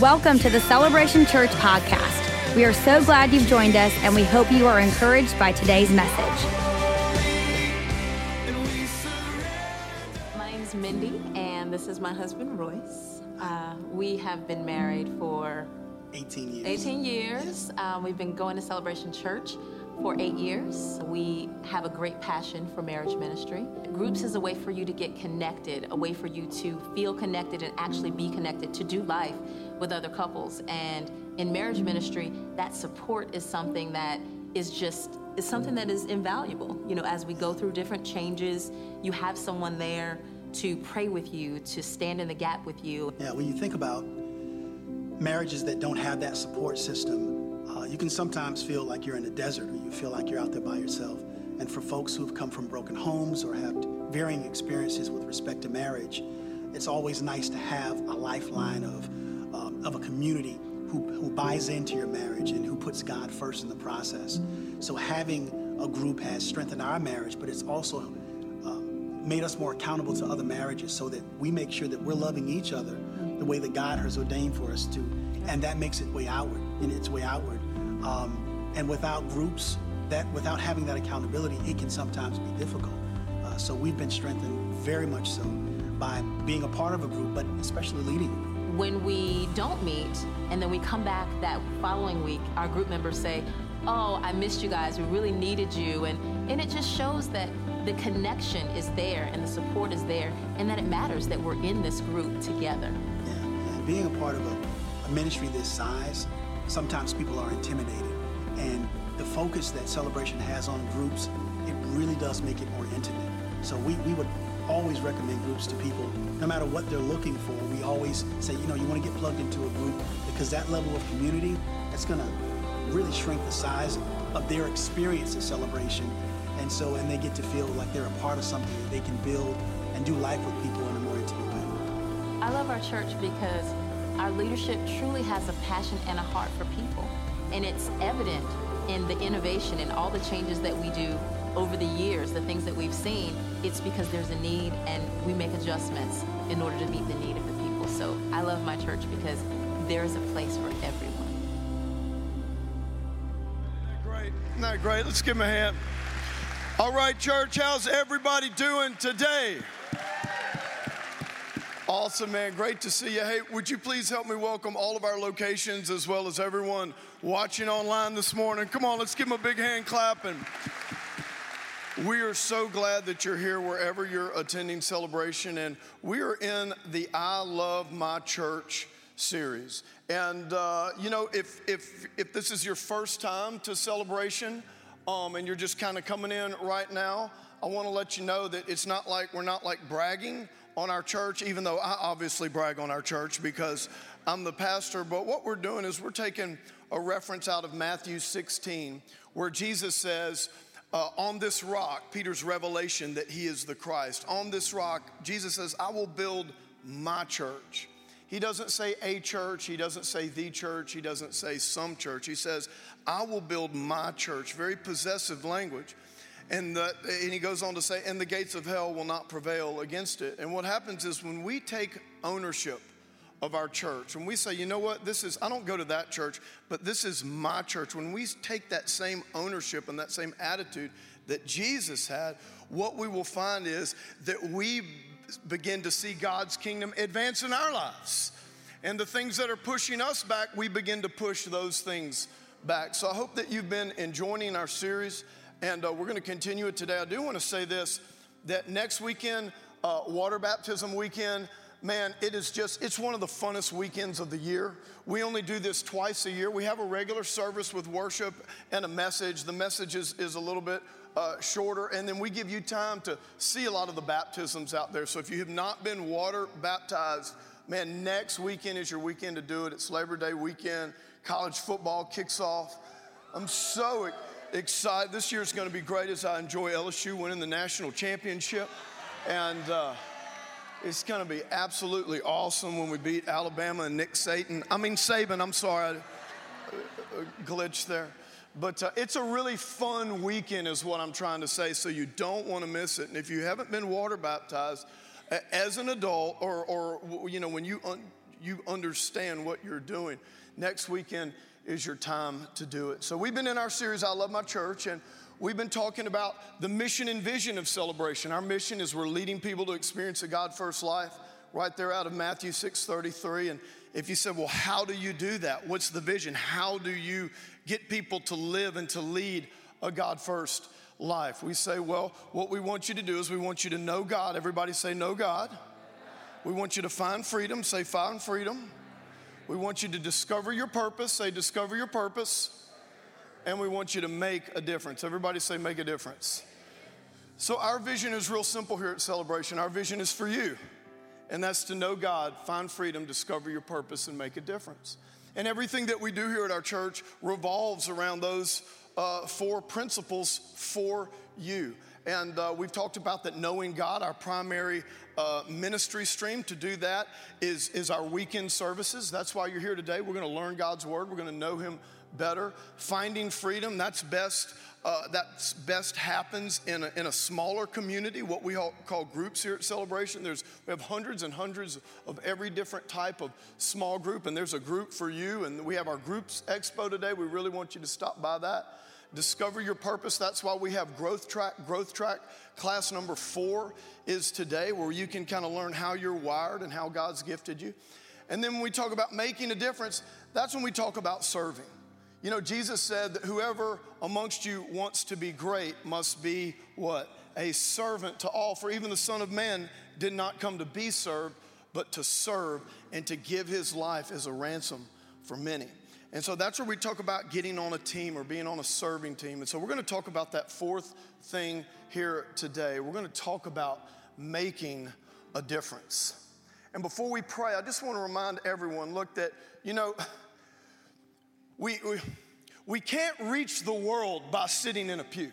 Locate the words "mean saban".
284.76-285.40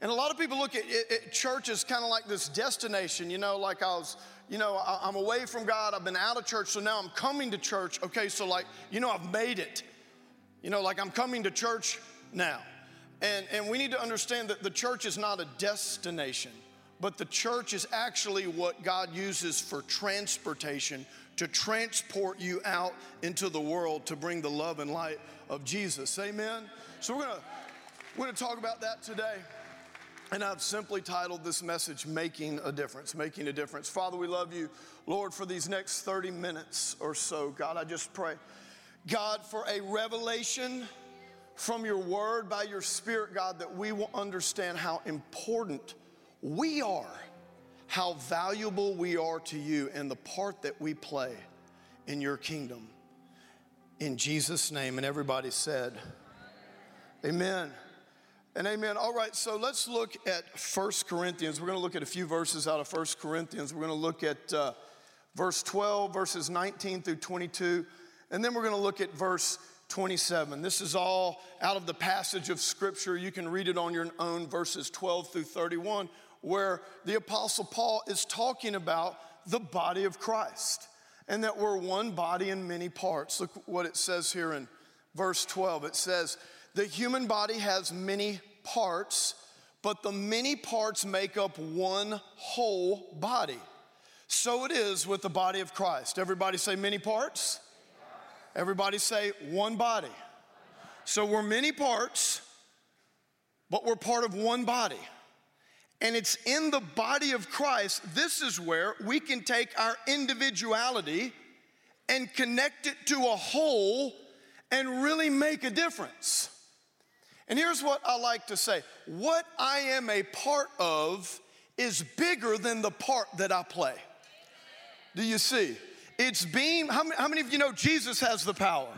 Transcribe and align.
And 0.00 0.10
a 0.10 0.14
lot 0.14 0.30
of 0.30 0.38
people 0.38 0.58
look 0.58 0.74
at, 0.76 0.84
at 1.10 1.32
church 1.32 1.68
as 1.68 1.84
kind 1.84 2.04
of 2.04 2.10
like 2.10 2.26
this 2.26 2.48
destination, 2.48 3.30
you 3.30 3.38
know, 3.38 3.58
like 3.58 3.82
I 3.82 3.88
was 3.88 4.16
you 4.48 4.58
know, 4.58 4.76
I, 4.76 5.08
am 5.08 5.16
away 5.16 5.46
from 5.46 5.64
God, 5.64 5.94
I've 5.94 6.04
been 6.04 6.16
out 6.16 6.36
of 6.36 6.46
church, 6.46 6.68
so 6.68 6.80
now 6.80 6.98
I'm 6.98 7.10
coming 7.10 7.50
to 7.50 7.58
church. 7.58 8.02
Okay, 8.02 8.28
so 8.28 8.46
like, 8.46 8.66
you 8.90 9.00
know, 9.00 9.10
I've 9.10 9.30
made 9.32 9.58
it. 9.58 9.82
You 10.62 10.70
know, 10.70 10.80
like 10.80 11.00
I'm 11.00 11.10
coming 11.10 11.42
to 11.44 11.50
church 11.50 11.98
now. 12.32 12.60
And, 13.20 13.46
and 13.52 13.68
we 13.68 13.78
need 13.78 13.90
to 13.90 14.00
understand 14.00 14.48
that 14.48 14.62
the 14.62 14.70
church 14.70 15.04
is 15.04 15.18
not 15.18 15.40
a 15.40 15.46
destination, 15.58 16.52
but 17.00 17.18
the 17.18 17.24
church 17.24 17.74
is 17.74 17.86
actually 17.92 18.46
what 18.46 18.82
God 18.82 19.14
uses 19.14 19.60
for 19.60 19.82
transportation 19.82 21.04
to 21.36 21.46
transport 21.46 22.40
you 22.40 22.60
out 22.64 22.94
into 23.22 23.48
the 23.48 23.60
world 23.60 24.06
to 24.06 24.16
bring 24.16 24.40
the 24.40 24.50
love 24.50 24.78
and 24.80 24.90
light 24.90 25.20
of 25.48 25.64
Jesus. 25.64 26.18
Amen? 26.18 26.64
So 27.00 27.16
we're 27.16 27.22
gonna, 27.22 27.40
we're 28.16 28.26
gonna 28.26 28.36
talk 28.36 28.58
about 28.58 28.80
that 28.80 29.02
today. 29.02 29.36
And 30.30 30.44
I've 30.44 30.60
simply 30.60 31.00
titled 31.00 31.42
this 31.42 31.62
message, 31.62 32.06
Making 32.06 32.60
a 32.62 32.70
Difference. 32.70 33.14
Making 33.14 33.48
a 33.48 33.52
Difference. 33.52 33.88
Father, 33.88 34.18
we 34.18 34.26
love 34.26 34.52
you, 34.52 34.68
Lord, 35.06 35.32
for 35.32 35.46
these 35.46 35.70
next 35.70 36.02
30 36.02 36.30
minutes 36.30 36.96
or 37.00 37.14
so. 37.14 37.50
God, 37.50 37.78
I 37.78 37.84
just 37.84 38.12
pray, 38.12 38.34
God, 39.06 39.42
for 39.46 39.64
a 39.66 39.80
revelation 39.80 40.86
from 41.54 41.86
your 41.86 41.96
word 41.96 42.46
by 42.46 42.64
your 42.64 42.82
spirit, 42.82 43.32
God, 43.32 43.58
that 43.58 43.74
we 43.74 43.90
will 43.92 44.10
understand 44.12 44.76
how 44.76 45.00
important 45.06 45.94
we 46.42 46.82
are, 46.82 47.20
how 47.86 48.12
valuable 48.28 48.94
we 48.94 49.16
are 49.16 49.40
to 49.40 49.58
you, 49.58 49.88
and 49.94 50.10
the 50.10 50.16
part 50.16 50.60
that 50.60 50.78
we 50.78 50.92
play 50.92 51.32
in 52.06 52.20
your 52.20 52.36
kingdom. 52.36 52.86
In 53.98 54.18
Jesus' 54.18 54.70
name. 54.70 54.98
And 54.98 55.06
everybody 55.06 55.50
said, 55.50 55.94
Amen. 57.24 57.72
And 58.56 58.66
amen. 58.66 58.96
All 58.96 59.14
right, 59.14 59.36
so 59.36 59.56
let's 59.56 59.86
look 59.86 60.16
at 60.26 60.58
First 60.58 61.06
Corinthians. 61.06 61.60
We're 61.60 61.66
going 61.66 61.78
to 61.78 61.82
look 61.82 61.94
at 61.94 62.02
a 62.02 62.06
few 62.06 62.26
verses 62.26 62.66
out 62.66 62.80
of 62.80 62.88
First 62.88 63.20
Corinthians. 63.20 63.72
We're 63.72 63.86
going 63.86 63.96
to 63.96 64.02
look 64.06 64.22
at 64.24 64.52
uh, 64.52 64.72
verse 65.36 65.62
12, 65.62 66.12
verses 66.12 66.50
19 66.50 67.02
through 67.02 67.16
22, 67.16 67.86
and 68.30 68.44
then 68.44 68.54
we're 68.54 68.62
going 68.62 68.74
to 68.74 68.80
look 68.80 69.00
at 69.00 69.12
verse 69.14 69.58
27. 69.88 70.60
This 70.60 70.80
is 70.80 70.96
all 70.96 71.40
out 71.60 71.76
of 71.76 71.86
the 71.86 71.94
passage 71.94 72.50
of 72.50 72.60
Scripture. 72.60 73.16
You 73.16 73.30
can 73.30 73.48
read 73.48 73.68
it 73.68 73.78
on 73.78 73.94
your 73.94 74.08
own, 74.18 74.46
verses 74.48 74.90
12 74.90 75.32
through 75.32 75.44
31, 75.44 76.08
where 76.40 76.82
the 77.04 77.14
Apostle 77.16 77.64
Paul 77.64 78.02
is 78.08 78.24
talking 78.24 78.74
about 78.74 79.18
the 79.46 79.60
body 79.60 80.04
of 80.04 80.18
Christ 80.18 80.88
and 81.28 81.44
that 81.44 81.56
we're 81.56 81.76
one 81.76 82.10
body 82.12 82.50
in 82.50 82.66
many 82.66 82.88
parts. 82.88 83.40
Look 83.40 83.50
what 83.66 83.86
it 83.86 83.96
says 83.96 84.32
here 84.32 84.52
in 84.52 84.66
verse 85.14 85.44
12. 85.44 85.84
It 85.84 85.96
says, 85.96 86.38
The 86.74 86.84
human 86.84 87.26
body 87.26 87.58
has 87.58 87.92
many 87.92 88.40
parts, 88.74 89.34
but 89.82 90.02
the 90.02 90.12
many 90.12 90.56
parts 90.56 91.04
make 91.04 91.36
up 91.36 91.58
one 91.58 92.20
whole 92.36 93.16
body. 93.20 93.58
So 94.26 94.64
it 94.66 94.72
is 94.72 95.06
with 95.06 95.22
the 95.22 95.30
body 95.30 95.60
of 95.60 95.72
Christ. 95.72 96.18
Everybody 96.18 96.58
say 96.58 96.76
many 96.76 96.98
parts. 96.98 97.60
Everybody 98.54 98.98
say 98.98 99.32
one 99.50 99.76
body. 99.76 100.12
So 101.04 101.24
we're 101.24 101.42
many 101.42 101.72
parts, 101.72 102.42
but 103.70 103.84
we're 103.84 103.96
part 103.96 104.24
of 104.24 104.34
one 104.34 104.64
body. 104.64 105.00
And 106.00 106.14
it's 106.14 106.36
in 106.44 106.70
the 106.70 106.80
body 106.80 107.32
of 107.32 107.48
Christ, 107.50 108.02
this 108.14 108.42
is 108.42 108.60
where 108.60 108.94
we 109.04 109.18
can 109.18 109.42
take 109.42 109.68
our 109.78 109.96
individuality 110.06 111.32
and 112.08 112.32
connect 112.34 112.86
it 112.86 112.96
to 113.06 113.16
a 113.16 113.36
whole 113.36 114.12
and 114.70 115.02
really 115.02 115.30
make 115.30 115.64
a 115.64 115.70
difference. 115.70 116.50
And 117.48 117.58
here's 117.58 117.82
what 117.82 118.00
I 118.04 118.18
like 118.18 118.46
to 118.48 118.56
say 118.56 118.82
what 119.06 119.44
I 119.58 119.80
am 119.80 120.10
a 120.10 120.22
part 120.22 120.68
of 120.78 121.40
is 121.76 122.04
bigger 122.16 122.58
than 122.58 122.82
the 122.82 122.90
part 122.90 123.28
that 123.38 123.52
I 123.52 123.62
play. 123.62 123.94
Do 125.14 125.22
you 125.22 125.38
see? 125.38 125.76
It's 126.18 126.44
being, 126.44 126.88
how 126.88 127.04
many, 127.04 127.16
how 127.16 127.28
many 127.28 127.40
of 127.40 127.52
you 127.52 127.58
know 127.58 127.72
Jesus 127.72 128.18
has 128.20 128.44
the 128.44 128.54
power? 128.54 128.92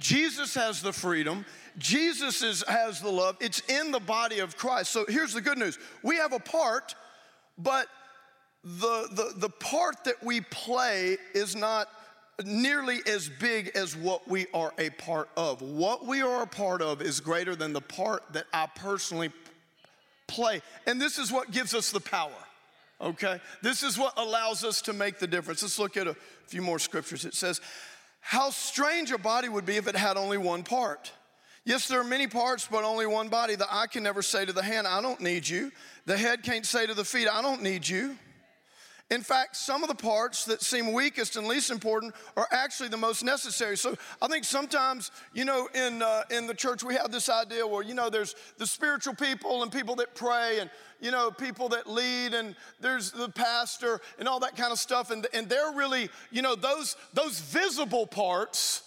Jesus 0.00 0.54
has 0.54 0.82
the 0.82 0.92
freedom. 0.92 1.46
Jesus 1.78 2.42
is, 2.42 2.64
has 2.66 3.00
the 3.00 3.08
love. 3.08 3.36
It's 3.40 3.60
in 3.68 3.92
the 3.92 4.00
body 4.00 4.40
of 4.40 4.56
Christ. 4.56 4.90
So 4.90 5.04
here's 5.08 5.32
the 5.32 5.40
good 5.40 5.58
news 5.58 5.78
we 6.02 6.16
have 6.16 6.32
a 6.32 6.38
part, 6.38 6.94
but 7.56 7.86
the, 8.64 9.08
the, 9.12 9.32
the 9.36 9.48
part 9.48 10.04
that 10.04 10.22
we 10.22 10.40
play 10.40 11.18
is 11.34 11.54
not 11.54 11.88
nearly 12.44 13.00
as 13.06 13.28
big 13.28 13.68
as 13.74 13.96
what 13.96 14.28
we 14.28 14.46
are 14.52 14.72
a 14.78 14.90
part 14.90 15.28
of. 15.36 15.62
What 15.62 16.06
we 16.06 16.22
are 16.22 16.42
a 16.42 16.46
part 16.46 16.82
of 16.82 17.00
is 17.00 17.20
greater 17.20 17.56
than 17.56 17.72
the 17.72 17.80
part 17.80 18.22
that 18.32 18.46
I 18.52 18.66
personally 18.74 19.30
play. 20.26 20.60
And 20.86 21.00
this 21.00 21.18
is 21.18 21.32
what 21.32 21.50
gives 21.50 21.74
us 21.74 21.90
the 21.90 22.00
power, 22.00 22.30
okay? 23.00 23.40
This 23.62 23.82
is 23.82 23.98
what 23.98 24.14
allows 24.18 24.64
us 24.64 24.82
to 24.82 24.92
make 24.92 25.18
the 25.18 25.26
difference. 25.26 25.62
Let's 25.62 25.78
look 25.78 25.96
at 25.96 26.06
a 26.06 26.16
few 26.46 26.62
more 26.62 26.78
scriptures. 26.78 27.24
It 27.24 27.34
says, 27.34 27.60
How 28.20 28.50
strange 28.50 29.12
a 29.12 29.18
body 29.18 29.48
would 29.48 29.64
be 29.64 29.76
if 29.76 29.88
it 29.88 29.96
had 29.96 30.16
only 30.16 30.38
one 30.38 30.62
part. 30.62 31.12
Yes, 31.64 31.88
there 31.88 32.00
are 32.00 32.04
many 32.04 32.28
parts, 32.28 32.68
but 32.70 32.84
only 32.84 33.06
one 33.06 33.28
body. 33.28 33.56
The 33.56 33.66
eye 33.68 33.88
can 33.88 34.04
never 34.04 34.22
say 34.22 34.44
to 34.44 34.52
the 34.52 34.62
hand, 34.62 34.86
I 34.86 35.02
don't 35.02 35.20
need 35.20 35.48
you. 35.48 35.72
The 36.04 36.16
head 36.16 36.44
can't 36.44 36.64
say 36.64 36.86
to 36.86 36.94
the 36.94 37.04
feet, 37.04 37.28
I 37.28 37.42
don't 37.42 37.60
need 37.60 37.88
you. 37.88 38.16
In 39.08 39.22
fact, 39.22 39.54
some 39.54 39.84
of 39.84 39.88
the 39.88 39.94
parts 39.94 40.44
that 40.46 40.62
seem 40.62 40.92
weakest 40.92 41.36
and 41.36 41.46
least 41.46 41.70
important 41.70 42.12
are 42.36 42.48
actually 42.50 42.88
the 42.88 42.96
most 42.96 43.22
necessary. 43.22 43.76
So 43.76 43.94
I 44.20 44.26
think 44.26 44.44
sometimes, 44.44 45.12
you 45.32 45.44
know, 45.44 45.68
in, 45.74 46.02
uh, 46.02 46.22
in 46.30 46.48
the 46.48 46.54
church 46.54 46.82
we 46.82 46.96
have 46.96 47.12
this 47.12 47.28
idea 47.28 47.64
where, 47.64 47.84
you 47.84 47.94
know, 47.94 48.10
there's 48.10 48.34
the 48.58 48.66
spiritual 48.66 49.14
people 49.14 49.62
and 49.62 49.70
people 49.70 49.94
that 49.96 50.16
pray 50.16 50.58
and, 50.58 50.70
you 51.00 51.12
know, 51.12 51.30
people 51.30 51.68
that 51.68 51.88
lead 51.88 52.34
and 52.34 52.56
there's 52.80 53.12
the 53.12 53.28
pastor 53.28 54.00
and 54.18 54.26
all 54.26 54.40
that 54.40 54.56
kind 54.56 54.72
of 54.72 54.78
stuff. 54.78 55.12
And, 55.12 55.24
and 55.32 55.48
they're 55.48 55.72
really, 55.72 56.08
you 56.32 56.42
know, 56.42 56.56
those, 56.56 56.96
those 57.14 57.38
visible 57.38 58.08
parts 58.08 58.82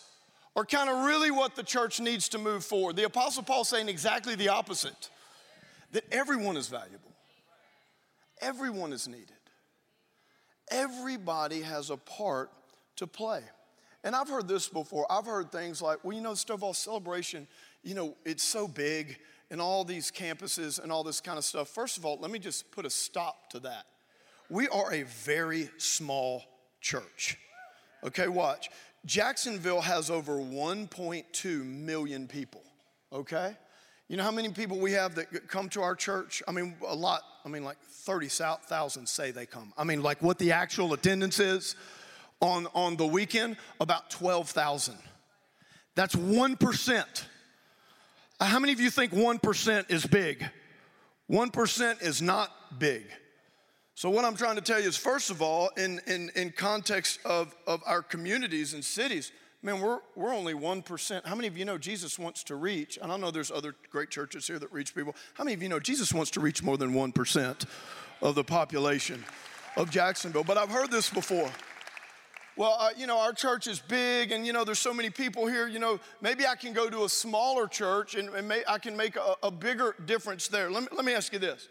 are 0.53 0.65
kind 0.65 0.89
of 0.89 1.05
really 1.05 1.31
what 1.31 1.55
the 1.55 1.63
church 1.63 2.01
needs 2.01 2.27
to 2.29 2.37
move 2.37 2.65
forward. 2.65 2.97
The 2.97 3.05
Apostle 3.05 3.43
Paul 3.43 3.63
saying 3.63 3.87
exactly 3.87 4.35
the 4.35 4.49
opposite 4.49 5.09
that 5.93 6.03
everyone 6.11 6.57
is 6.57 6.67
valuable, 6.67 7.13
everyone 8.41 8.91
is 8.91 9.07
needed 9.07 9.38
everybody 10.71 11.61
has 11.61 11.89
a 11.89 11.97
part 11.97 12.51
to 12.97 13.07
play. 13.07 13.41
And 14.03 14.15
I've 14.15 14.29
heard 14.29 14.47
this 14.47 14.67
before. 14.67 15.05
I've 15.11 15.25
heard 15.25 15.51
things 15.51 15.81
like, 15.81 16.03
well, 16.03 16.13
you 16.13 16.21
know, 16.21 16.31
Stovall 16.31 16.75
Celebration, 16.75 17.47
you 17.83 17.95
know, 17.95 18.15
it's 18.25 18.43
so 18.43 18.67
big 18.67 19.17
and 19.51 19.59
all 19.59 19.83
these 19.83 20.11
campuses 20.11 20.81
and 20.81 20.91
all 20.91 21.03
this 21.03 21.19
kind 21.19 21.37
of 21.37 21.43
stuff. 21.43 21.69
First 21.69 21.97
of 21.97 22.05
all, 22.05 22.17
let 22.21 22.31
me 22.31 22.39
just 22.39 22.71
put 22.71 22.85
a 22.85 22.89
stop 22.89 23.49
to 23.51 23.59
that. 23.61 23.85
We 24.49 24.67
are 24.69 24.93
a 24.93 25.03
very 25.03 25.69
small 25.77 26.43
church. 26.81 27.37
Okay, 28.03 28.27
watch. 28.27 28.69
Jacksonville 29.05 29.81
has 29.81 30.09
over 30.09 30.37
1.2 30.37 31.65
million 31.65 32.27
people, 32.27 32.63
okay? 33.11 33.55
You 34.09 34.17
know 34.17 34.23
how 34.23 34.31
many 34.31 34.49
people 34.49 34.79
we 34.79 34.93
have 34.93 35.13
that 35.15 35.47
come 35.47 35.69
to 35.69 35.83
our 35.83 35.95
church? 35.95 36.41
I 36.47 36.51
mean, 36.51 36.75
a 36.85 36.95
lot. 36.95 37.21
I 37.45 37.49
mean, 37.49 37.63
like 37.63 37.77
30,000 37.79 39.07
say 39.07 39.29
they 39.29 39.45
come. 39.45 39.71
I 39.77 39.83
mean, 39.83 40.01
like 40.01 40.23
what 40.23 40.39
the 40.39 40.51
actual 40.51 40.93
attendance 40.93 41.39
is 41.39 41.75
on, 42.41 42.65
on 42.73 42.97
the 42.97 43.05
weekend, 43.05 43.57
about 43.79 44.09
12,000. 44.09 44.97
That's 45.93 46.15
1%. 46.15 47.23
Uh, 48.39 48.45
how 48.45 48.57
many 48.57 48.73
of 48.73 48.79
you 48.79 48.89
think 48.89 49.11
1% 49.11 49.91
is 49.91 50.07
big? 50.07 50.43
1% 51.29 52.01
is 52.01 52.19
not 52.19 52.79
big. 52.79 53.03
So, 53.93 54.09
what 54.09 54.25
I'm 54.25 54.35
trying 54.35 54.55
to 54.55 54.61
tell 54.61 54.79
you 54.79 54.87
is, 54.87 54.97
first 54.97 55.29
of 55.29 55.41
all, 55.43 55.69
in, 55.77 55.99
in, 56.07 56.31
in 56.35 56.51
context 56.51 57.19
of, 57.25 57.53
of 57.67 57.83
our 57.85 58.01
communities 58.01 58.73
and 58.73 58.83
cities, 58.83 59.31
man, 59.61 59.81
we're, 59.81 59.99
we're 60.15 60.33
only 60.33 60.53
1%. 60.53 61.25
How 61.25 61.35
many 61.35 61.47
of 61.47 61.57
you 61.57 61.65
know 61.65 61.77
Jesus 61.77 62.17
wants 62.17 62.43
to 62.45 62.55
reach, 62.55 62.97
and 63.01 63.11
I 63.11 63.17
know 63.17 63.31
there's 63.31 63.51
other 63.51 63.75
great 63.89 64.09
churches 64.09 64.47
here 64.47 64.59
that 64.59 64.71
reach 64.71 64.95
people. 64.95 65.15
How 65.33 65.43
many 65.43 65.53
of 65.53 65.63
you 65.63 65.69
know 65.69 65.79
Jesus 65.79 66.13
wants 66.13 66.31
to 66.31 66.39
reach 66.39 66.63
more 66.63 66.77
than 66.77 66.93
1% 66.93 67.65
of 68.21 68.35
the 68.35 68.43
population 68.43 69.23
of 69.75 69.89
Jacksonville? 69.89 70.43
But 70.43 70.57
I've 70.57 70.69
heard 70.69 70.91
this 70.91 71.09
before. 71.09 71.49
Well, 72.55 72.75
uh, 72.77 72.89
you 72.97 73.07
know, 73.07 73.17
our 73.17 73.31
church 73.31 73.67
is 73.67 73.79
big 73.79 74.33
and, 74.33 74.45
you 74.45 74.51
know, 74.51 74.65
there's 74.65 74.79
so 74.79 74.93
many 74.93 75.09
people 75.09 75.47
here, 75.47 75.67
you 75.67 75.79
know, 75.79 75.97
maybe 76.19 76.45
I 76.45 76.55
can 76.55 76.73
go 76.73 76.89
to 76.89 77.05
a 77.05 77.09
smaller 77.09 77.67
church 77.67 78.15
and, 78.15 78.27
and 78.29 78.49
may, 78.49 78.63
I 78.67 78.77
can 78.79 78.97
make 78.97 79.15
a, 79.15 79.35
a 79.43 79.49
bigger 79.49 79.95
difference 80.05 80.49
there. 80.49 80.69
Let 80.69 80.83
me, 80.83 80.89
let 80.91 81.05
me 81.05 81.13
ask 81.13 81.31
you 81.31 81.39
this. 81.39 81.69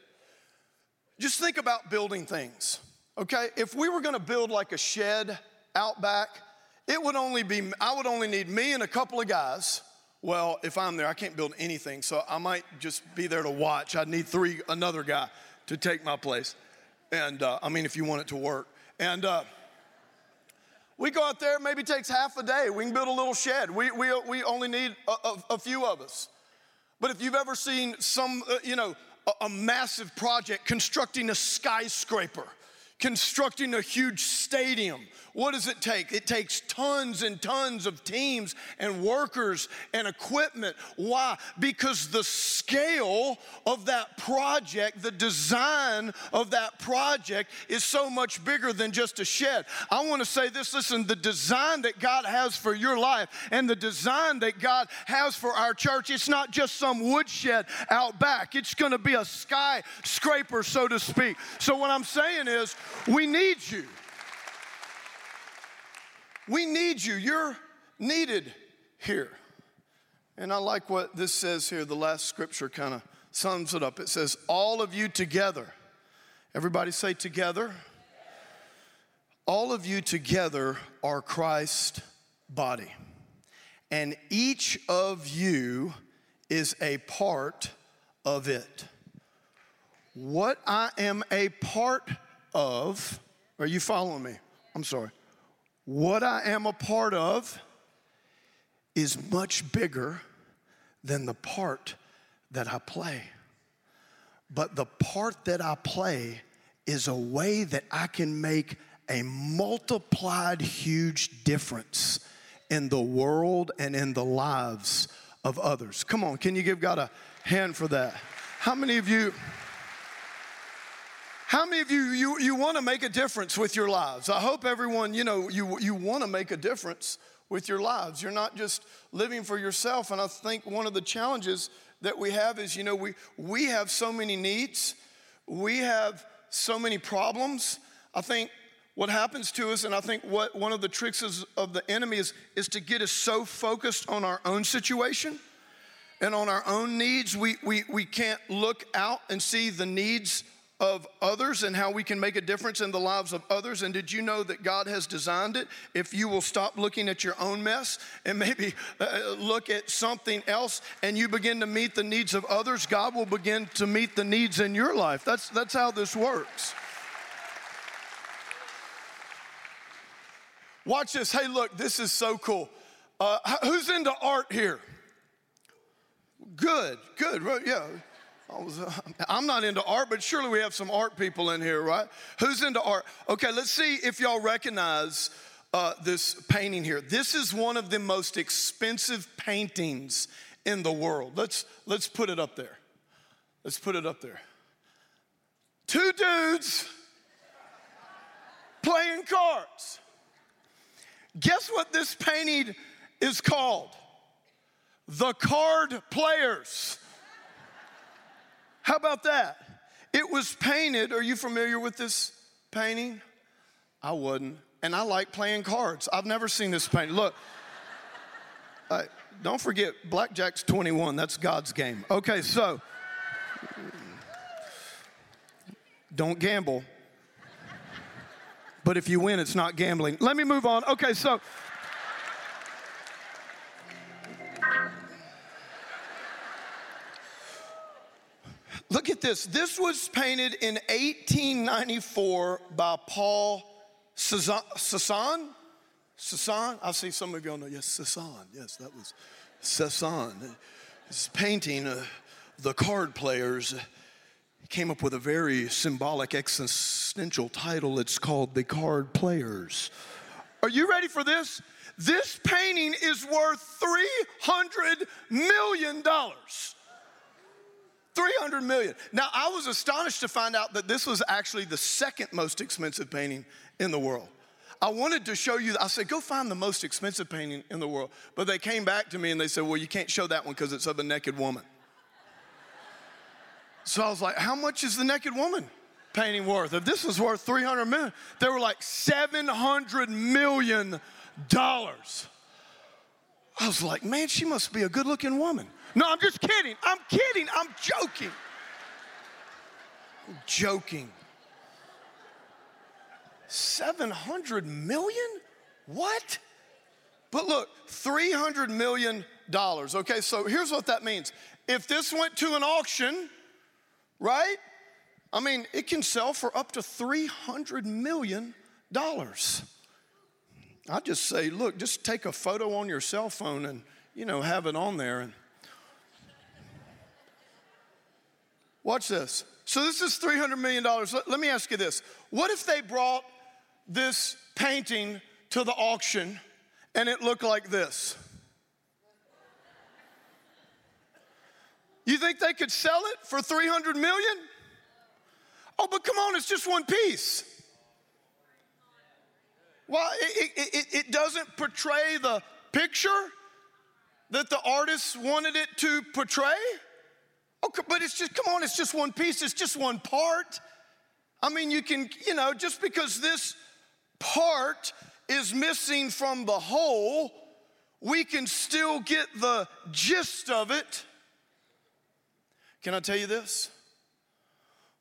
Just 1.21 1.41
think 1.41 1.59
about 1.59 1.91
building 1.91 2.25
things, 2.25 2.79
okay? 3.19 3.49
If 3.55 3.75
we 3.75 3.91
were 3.91 4.01
gonna 4.01 4.19
build 4.19 4.51
like 4.51 4.73
a 4.73 4.79
shed 4.79 5.39
out 5.75 6.01
back, 6.01 6.29
it 6.89 7.03
would 7.03 7.15
only 7.17 7.43
be, 7.43 7.63
I 7.81 7.95
would 7.95 8.07
only 8.07 8.27
need 8.27 8.49
me 8.49 8.73
and 8.73 8.83
a 8.83 8.87
couple 8.89 9.21
of 9.21 9.29
guys. 9.29 9.83
Well, 10.23 10.59
if 10.65 10.77
I'm 10.77 10.97
there, 10.97 11.07
I 11.07 11.15
can't 11.15 11.37
build 11.37 11.55
anything, 11.59 12.03
so 12.03 12.23
I 12.29 12.39
might 12.39 12.65
just 12.81 13.03
be 13.15 13.29
there 13.29 13.43
to 13.43 13.51
watch. 13.51 13.95
I'd 13.95 14.09
need 14.09 14.27
three, 14.27 14.61
another 14.69 15.03
guy 15.03 15.29
to 15.67 15.77
take 15.77 16.05
my 16.05 16.17
place. 16.17 16.57
And 17.13 17.43
uh, 17.43 17.59
I 17.63 17.69
mean, 17.69 17.85
if 17.85 17.97
you 17.97 18.05
want 18.05 18.23
it 18.23 18.29
to 18.29 18.37
work. 18.37 18.67
And 18.99 19.25
uh, 19.25 19.45
we 20.97 21.11
go 21.11 21.23
out 21.23 21.39
there, 21.39 21.61
maybe 21.61 21.85
takes 21.85 22.09
half 22.09 22.37
a 22.37 22.43
day. 22.43 22.69
We 22.75 22.85
can 22.85 22.93
build 22.93 23.07
a 23.07 23.13
little 23.13 23.35
shed. 23.35 23.71
We, 23.71 23.91
we, 23.93 24.09
we 24.27 24.43
only 24.43 24.67
need 24.67 24.97
a, 25.07 25.29
a, 25.29 25.45
a 25.51 25.59
few 25.59 25.85
of 25.85 26.01
us. 26.01 26.29
But 27.01 27.11
if 27.13 27.23
you've 27.23 27.37
ever 27.37 27.55
seen 27.55 27.95
some, 28.01 28.43
uh, 28.51 28.59
you 28.65 28.75
know, 28.75 28.97
a, 29.27 29.45
a 29.45 29.49
massive 29.49 30.17
project 30.17 30.65
constructing 30.65 31.31
a 31.31 31.35
skyscraper, 31.35 32.47
constructing 32.99 33.75
a 33.75 33.81
huge 33.81 34.23
stadium. 34.23 35.01
What 35.39 35.55
does 35.55 35.69
it 35.69 35.81
take? 35.81 36.13
It 36.13 36.27
takes 36.27 36.63
tons 36.67 37.23
and 37.23 37.41
tons 37.41 37.87
of 37.87 38.03
teams 38.03 38.57
and 38.81 39.05
workers 39.05 39.69
and 39.95 40.09
equipment. 40.09 40.75
Why? 40.97 41.39
Because 41.61 42.09
the 42.09 42.25
scale 42.25 43.39
of 43.65 43.85
that 43.85 44.19
project, 44.19 45.01
the 45.01 45.13
design 45.13 46.13
of 46.33 46.51
that 46.51 46.81
project 46.81 47.53
is 47.69 47.85
so 47.85 48.11
much 48.11 48.45
bigger 48.45 48.73
than 48.73 48.91
just 48.91 49.21
a 49.21 49.25
shed. 49.25 49.67
I 49.93 50.05
want 50.09 50.23
to 50.23 50.27
say 50.27 50.49
this 50.49 50.75
listen, 50.75 51.07
the 51.07 51.15
design 51.15 51.83
that 51.83 52.01
God 52.01 52.25
has 52.25 52.57
for 52.57 52.75
your 52.75 52.99
life 52.99 53.29
and 53.53 53.71
the 53.71 53.77
design 53.77 54.41
that 54.41 54.59
God 54.59 54.89
has 55.05 55.37
for 55.37 55.53
our 55.53 55.73
church, 55.73 56.11
it's 56.11 56.29
not 56.29 56.51
just 56.51 56.75
some 56.75 57.13
woodshed 57.13 57.67
out 57.91 58.19
back, 58.19 58.57
it's 58.57 58.75
going 58.75 58.91
to 58.93 58.99
be 58.99 59.15
a 59.15 59.25
skyscraper, 59.25 60.65
so 60.65 60.89
to 60.89 60.99
speak. 60.99 61.37
So, 61.61 61.77
what 61.77 61.93
I'm 61.93 62.03
saying 62.03 62.49
is, 62.49 62.75
we 63.07 63.27
need 63.27 63.57
you. 63.71 63.85
We 66.49 66.67
need 66.67 67.03
you. 67.03 67.15
You're 67.15 67.57
needed 67.99 68.53
here. 68.99 69.31
And 70.37 70.53
I 70.53 70.57
like 70.57 70.89
what 70.89 71.17
this 71.17 71.33
says 71.35 71.69
here. 71.69 71.85
The 71.85 71.97
last 71.97 72.27
scripture 72.27 72.69
kind 72.69 72.95
of 72.95 73.03
sums 73.33 73.75
it 73.75 73.83
up. 73.83 74.01
It 74.01 74.09
says, 74.09 74.37
All 74.47 74.81
of 74.81 74.95
you 74.95 75.09
together. 75.09 75.75
Everybody 76.55 76.91
say 76.91 77.15
together. 77.15 77.73
All 79.47 79.73
of 79.73 79.87
you 79.87 80.01
together 80.01 80.77
are 81.03 81.23
Christ's 81.23 82.03
body. 82.49 82.93
And 83.91 84.17
each 84.29 84.79
of 84.89 85.27
you 85.27 85.95
is 86.51 86.77
a 86.81 86.99
part 86.99 87.71
of 88.25 88.49
it. 88.49 88.85
What 90.15 90.59
I 90.67 90.91
am 90.99 91.25
a 91.31 91.49
part 91.49 92.11
of, 92.55 93.21
are 93.59 93.67
you 93.67 93.81
following 93.81 94.23
me? 94.23 94.35
I'm 94.75 94.85
sorry. 94.85 95.11
What 95.85 96.23
I 96.23 96.43
am 96.45 96.67
a 96.67 96.73
part 96.73 97.15
of 97.15 97.61
is 98.95 99.31
much 99.31 99.71
bigger 99.73 100.21
than 101.03 101.27
the 101.27 101.35
part 101.35 101.95
that 102.51 102.73
I 102.73 102.79
play. 102.79 103.23
But 104.51 104.77
the 104.77 104.87
part 104.87 105.45
that 105.45 105.63
I 105.63 105.77
play 105.77 106.41
is 106.87 107.09
a 107.09 107.15
way 107.15 107.65
that 107.65 107.85
I 107.91 108.07
can 108.07 108.41
make 108.41 108.77
a 109.09 109.23
multiplied 109.23 110.61
huge 110.61 111.45
difference 111.45 112.21
in 112.71 112.89
the 112.89 113.01
world 113.01 113.73
and 113.79 113.97
in 113.97 114.13
the 114.13 114.25
lives 114.25 115.09
of 115.45 115.59
others. 115.59 116.05
Come 116.05 116.25
on, 116.25 116.37
can 116.37 116.55
you 116.55 116.63
give 116.63 116.81
God 116.81 116.99
a 116.99 117.11
hand 117.43 117.77
for 117.77 117.89
that? 117.89 118.15
How 118.59 118.75
many 118.75 118.99
of 118.99 119.09
you? 119.09 119.33
How 121.49 121.65
many 121.65 121.81
of 121.81 121.91
you, 121.91 122.11
you, 122.11 122.39
you 122.41 122.55
want 122.57 122.77
to 122.77 122.83
make 122.83 123.03
a 123.03 123.09
difference 123.09 123.57
with 123.57 123.75
your 123.75 123.89
lives? 123.89 124.29
I 124.29 124.39
hope 124.39 124.67
everyone, 124.67 125.15
you 125.15 125.25
know, 125.25 125.49
you, 125.49 125.79
you 125.81 125.95
want 125.95 126.23
to 126.23 126.29
make 126.29 126.51
a 126.51 126.59
difference 126.59 127.17
with 127.49 127.71
your 127.71 127.81
lives. 127.81 128.23
You're 128.23 128.33
not 128.33 128.55
just 128.55 128.83
living 129.13 129.43
for 129.43 129.57
yourself. 129.57 130.11
And 130.11 130.21
I 130.21 130.27
think 130.27 130.67
one 130.67 130.87
of 130.87 130.93
the 130.93 131.01
challenges 131.01 131.71
that 132.03 132.19
we 132.19 132.33
have 132.33 132.59
is, 132.59 132.77
you 132.77 132.85
know, 132.85 132.95
we, 132.95 133.15
we 133.39 133.65
have 133.65 133.91
so 133.91 134.13
many 134.13 134.37
needs, 134.37 134.95
we 135.47 135.79
have 135.79 136.23
so 136.51 136.79
many 136.79 136.99
problems. 136.99 137.79
I 138.15 138.21
think 138.21 138.51
what 138.95 139.09
happens 139.09 139.51
to 139.53 139.71
us, 139.71 139.85
and 139.85 139.95
I 139.95 140.03
think 140.03 140.25
what 140.25 140.55
one 140.55 140.73
of 140.73 140.83
the 140.83 140.89
tricks 140.89 141.23
is, 141.23 141.47
of 141.57 141.73
the 141.73 141.91
enemy 141.91 142.19
is, 142.19 142.35
is 142.57 142.69
to 142.69 142.81
get 142.81 143.01
us 143.01 143.11
so 143.11 143.47
focused 143.47 144.07
on 144.11 144.23
our 144.23 144.43
own 144.45 144.65
situation 144.65 145.39
and 146.21 146.35
on 146.35 146.51
our 146.51 146.63
own 146.67 146.99
needs, 146.99 147.35
we, 147.35 147.57
we, 147.65 147.85
we 147.89 148.05
can't 148.05 148.41
look 148.51 148.85
out 148.93 149.21
and 149.31 149.43
see 149.43 149.71
the 149.71 149.87
needs 149.87 150.45
of 150.81 151.09
others 151.21 151.65
and 151.65 151.75
how 151.75 151.91
we 151.91 152.05
can 152.05 152.21
make 152.21 152.37
a 152.37 152.41
difference 152.41 152.81
in 152.81 152.93
the 152.93 153.01
lives 153.01 153.33
of 153.33 153.43
others. 153.51 153.83
And 153.83 153.93
did 153.93 154.13
you 154.13 154.23
know 154.23 154.45
that 154.45 154.63
God 154.63 154.87
has 154.87 155.07
designed 155.07 155.57
it? 155.57 155.67
If 155.93 156.15
you 156.15 156.29
will 156.29 156.41
stop 156.41 156.79
looking 156.79 157.09
at 157.09 157.25
your 157.25 157.35
own 157.41 157.63
mess 157.63 157.99
and 158.25 158.39
maybe 158.39 158.75
uh, 159.01 159.35
look 159.39 159.71
at 159.71 159.91
something 159.91 160.43
else 160.47 160.81
and 161.03 161.19
you 161.19 161.29
begin 161.29 161.61
to 161.61 161.67
meet 161.67 161.97
the 161.97 162.05
needs 162.05 162.33
of 162.33 162.45
others, 162.45 162.87
God 162.87 163.15
will 163.15 163.27
begin 163.27 163.69
to 163.75 163.87
meet 163.87 164.15
the 164.15 164.25
needs 164.25 164.61
in 164.61 164.75
your 164.75 164.95
life. 164.95 165.25
That's, 165.25 165.49
that's 165.49 165.75
how 165.75 165.91
this 165.91 166.15
works. 166.15 166.75
Watch 170.87 171.13
this. 171.13 171.33
Hey, 171.33 171.49
look, 171.49 171.77
this 171.77 171.99
is 171.99 172.13
so 172.13 172.39
cool. 172.39 172.71
Uh, 173.21 173.39
who's 173.63 173.91
into 173.91 174.15
art 174.23 174.47
here? 174.53 174.81
Good, 176.57 176.99
good. 177.17 177.43
Yeah. 177.67 177.85
I 178.51 178.63
was, 178.63 178.79
uh, 178.79 178.91
I'm 179.29 179.47
not 179.47 179.65
into 179.65 179.83
art, 179.85 180.09
but 180.09 180.23
surely 180.23 180.49
we 180.49 180.61
have 180.61 180.73
some 180.75 180.91
art 180.91 181.17
people 181.17 181.51
in 181.51 181.61
here, 181.61 181.83
right? 181.83 182.09
Who's 182.41 182.63
into 182.63 182.81
art? 182.81 183.05
Okay, 183.29 183.53
let's 183.53 183.71
see 183.71 183.97
if 183.97 184.21
y'all 184.21 184.41
recognize 184.41 185.31
uh, 185.75 185.93
this 186.03 186.35
painting 186.49 186.83
here. 186.83 187.01
This 187.01 187.35
is 187.35 187.53
one 187.53 187.77
of 187.77 187.91
the 187.91 187.99
most 187.99 188.39
expensive 188.39 189.29
paintings 189.37 190.29
in 190.65 190.83
the 190.83 190.93
world. 190.93 191.33
Let's, 191.37 191.67
let's 191.87 192.09
put 192.09 192.31
it 192.31 192.39
up 192.39 192.57
there. 192.57 192.79
Let's 193.65 193.79
put 193.79 193.97
it 193.97 194.07
up 194.07 194.21
there. 194.23 194.41
Two 195.87 196.13
dudes 196.13 196.87
playing 198.83 199.25
cards. 199.25 199.99
Guess 201.39 201.69
what 201.69 201.93
this 201.93 202.15
painting 202.15 202.75
is 203.21 203.41
called? 203.41 203.91
The 205.07 205.35
Card 205.35 206.01
Players. 206.11 206.99
How 208.89 208.97
about 208.97 209.25
that? 209.25 209.59
It 210.15 210.31
was 210.31 210.55
painted. 210.55 211.13
Are 211.13 211.23
you 211.23 211.37
familiar 211.37 211.79
with 211.79 211.99
this 211.99 212.33
painting? 212.71 213.21
I 214.03 214.13
wasn't. 214.13 214.57
And 214.83 214.97
I 214.97 215.03
like 215.03 215.31
playing 215.31 215.65
cards. 215.65 216.09
I've 216.11 216.25
never 216.25 216.49
seen 216.49 216.71
this 216.71 216.89
painting. 216.89 217.15
Look, 217.15 217.35
don't 219.43 219.61
forget, 219.61 219.93
Blackjack's 220.09 220.63
21. 220.63 221.17
That's 221.17 221.37
God's 221.37 221.75
game. 221.75 222.07
Okay, 222.11 222.41
so 222.41 222.81
don't 226.15 226.39
gamble. 226.39 226.83
But 228.85 228.97
if 228.97 229.07
you 229.07 229.21
win, 229.21 229.39
it's 229.39 229.55
not 229.55 229.77
gambling. 229.77 230.17
Let 230.19 230.35
me 230.35 230.45
move 230.45 230.65
on. 230.65 230.83
Okay, 230.85 231.13
so. 231.13 231.43
This. 239.29 239.45
This 239.45 239.79
was 239.79 240.09
painted 240.09 240.55
in 240.55 240.77
1894 240.89 242.63
by 242.75 242.97
Paul 243.07 243.63
Cezanne. 244.15 244.63
Cezanne? 246.17 246.79
I 246.83 246.93
see 246.93 247.11
some 247.11 247.35
of 247.35 247.45
y'all 247.45 247.59
know. 247.59 247.67
Yes, 247.67 247.85
Cezanne. 247.85 248.47
Yes, 248.55 248.77
that 248.77 248.95
was 248.95 249.13
Cezanne. 249.61 250.57
This 251.09 251.29
painting, 251.35 251.87
uh, 251.87 252.03
the 252.59 252.73
card 252.73 253.15
players, 253.15 253.75
came 254.71 254.91
up 254.91 255.03
with 255.03 255.13
a 255.13 255.19
very 255.19 255.69
symbolic, 255.69 256.35
existential 256.35 257.51
title. 257.51 257.99
It's 258.01 258.19
called 258.19 258.55
The 258.55 258.65
Card 258.65 259.13
Players. 259.13 259.91
Are 260.63 260.71
you 260.71 260.89
ready 260.89 261.09
for 261.09 261.23
this? 261.23 261.61
This 261.99 262.41
painting 262.45 262.95
is 263.03 263.27
worth 263.27 263.81
$300 264.47 265.07
million. 265.31 266.03
300 268.19 268.63
million. 268.63 268.95
Now, 269.13 269.29
I 269.33 269.49
was 269.51 269.69
astonished 269.69 270.21
to 270.21 270.29
find 270.29 270.57
out 270.57 270.73
that 270.73 270.89
this 270.89 271.07
was 271.07 271.23
actually 271.29 271.67
the 271.67 271.77
second 271.77 272.29
most 272.33 272.61
expensive 272.61 273.09
painting 273.09 273.45
in 273.79 273.93
the 273.93 273.99
world. 273.99 274.27
I 274.83 274.91
wanted 274.91 275.25
to 275.27 275.37
show 275.37 275.57
you, 275.59 275.77
I 275.81 275.87
said, 275.87 276.09
go 276.09 276.21
find 276.21 276.51
the 276.51 276.57
most 276.57 276.83
expensive 276.83 277.31
painting 277.31 277.63
in 277.71 277.79
the 277.79 277.87
world. 277.87 278.11
But 278.35 278.49
they 278.49 278.59
came 278.59 278.85
back 278.85 279.09
to 279.11 279.19
me 279.21 279.31
and 279.31 279.41
they 279.41 279.47
said, 279.47 279.63
well, 279.63 279.77
you 279.77 279.87
can't 279.87 280.11
show 280.11 280.27
that 280.27 280.45
one 280.45 280.55
because 280.55 280.73
it's 280.73 280.89
of 280.89 280.99
a 280.99 281.05
naked 281.05 281.39
woman. 281.39 281.63
So 283.85 284.03
I 284.03 284.11
was 284.11 284.21
like, 284.21 284.37
how 284.37 284.57
much 284.57 284.83
is 284.83 284.97
the 284.97 285.05
naked 285.05 285.35
woman 285.35 285.71
painting 286.13 286.45
worth? 286.45 286.75
If 286.75 286.85
this 286.85 287.05
was 287.05 287.21
worth 287.21 287.43
300 287.43 287.85
million, 287.85 288.13
they 288.41 288.49
were 288.49 288.61
like 288.61 288.83
700 288.83 290.11
million 290.11 291.01
dollars. 291.49 292.27
I 293.61 293.69
was 293.69 293.81
like, 293.81 294.05
man, 294.05 294.27
she 294.27 294.45
must 294.45 294.73
be 294.73 294.83
a 294.83 294.89
good 294.89 295.07
looking 295.07 295.39
woman. 295.39 295.69
No, 295.95 296.07
I'm 296.09 296.21
just 296.21 296.41
kidding. 296.41 296.75
I'm 296.83 296.99
kidding. 297.09 297.49
I'm 297.55 297.69
joking. 297.81 298.31
I'm 300.29 300.39
joking. 300.47 301.11
700 303.49 304.67
million? 304.67 305.41
What? 305.87 306.39
But 307.31 307.47
look, 307.47 307.69
300 307.89 308.71
million 308.71 309.25
dollars. 309.51 309.95
Okay, 309.95 310.21
so 310.21 310.45
here's 310.45 310.71
what 310.71 310.87
that 310.87 311.03
means. 311.05 311.33
If 311.67 311.87
this 311.87 312.13
went 312.13 312.37
to 312.37 312.55
an 312.55 312.63
auction, 312.63 313.29
right? 314.21 314.57
I 315.33 315.41
mean, 315.41 315.67
it 315.73 315.87
can 315.87 316.03
sell 316.03 316.33
for 316.33 316.57
up 316.57 316.73
to 316.73 316.83
300 316.83 317.87
million 317.87 318.55
dollars. 318.93 319.63
I 320.91 321.01
just 321.01 321.27
say, 321.27 321.51
look, 321.51 321.77
just 321.77 322.03
take 322.03 322.25
a 322.25 322.33
photo 322.33 322.75
on 322.75 322.89
your 322.89 323.03
cell 323.03 323.29
phone 323.29 323.67
and, 323.67 323.83
you 324.15 324.25
know, 324.25 324.41
have 324.41 324.67
it 324.67 324.75
on 324.75 324.97
there 324.97 325.21
and 325.21 325.33
Watch 328.89 329.09
this. 329.09 329.45
So 329.67 329.85
this 329.85 330.01
is 330.01 330.19
$300 330.19 330.57
million. 330.57 330.83
Let, 330.83 331.29
let 331.29 331.39
me 331.39 331.51
ask 331.51 331.71
you 331.71 331.77
this. 331.77 332.01
What 332.31 332.51
if 332.51 332.65
they 332.65 332.81
brought 332.81 333.23
this 333.87 334.35
painting 334.55 335.21
to 335.51 335.63
the 335.63 335.73
auction 335.73 336.41
and 336.95 337.07
it 337.07 337.21
looked 337.21 337.43
like 337.43 337.69
this? 337.69 338.17
You 342.07 342.17
think 342.17 342.39
they 342.39 342.55
could 342.55 342.73
sell 342.73 343.03
it 343.05 343.27
for 343.27 343.43
300 343.43 343.95
million? 343.95 344.39
Oh, 345.79 345.87
but 345.91 346.03
come 346.03 346.17
on, 346.17 346.35
it's 346.35 346.49
just 346.49 346.67
one 346.67 346.87
piece. 346.87 347.45
Well, 349.87 350.09
it, 350.19 350.53
it, 350.57 350.87
it, 350.95 351.13
doesn't 351.13 351.59
portray 351.59 352.17
the 352.23 352.43
picture 352.73 353.27
that 354.31 354.49
the 354.49 354.61
artist 354.65 355.15
wanted 355.21 355.57
it 355.57 355.69
to 355.77 356.01
portray. 356.15 356.57
Oh, 357.63 357.71
but 357.89 358.03
it's 358.03 358.17
just, 358.17 358.35
come 358.35 358.55
on, 358.55 358.63
it's 358.63 358.77
just 358.77 358.95
one 358.95 359.13
piece, 359.13 359.43
it's 359.43 359.55
just 359.55 359.77
one 359.77 359.99
part. 359.99 360.61
I 361.43 361.49
mean, 361.49 361.71
you 361.71 361.83
can, 361.83 362.09
you 362.27 362.35
know, 362.35 362.53
just 362.53 362.81
because 362.81 363.21
this 363.21 363.55
part 364.19 364.93
is 365.29 365.55
missing 365.55 366.11
from 366.11 366.45
the 366.45 366.59
whole, 366.59 367.33
we 368.01 368.25
can 368.25 368.47
still 368.47 369.01
get 369.01 369.27
the 369.41 369.69
gist 369.91 370.51
of 370.51 370.71
it. 370.71 371.05
Can 372.83 372.95
I 372.95 373.01
tell 373.01 373.17
you 373.17 373.27
this? 373.27 373.71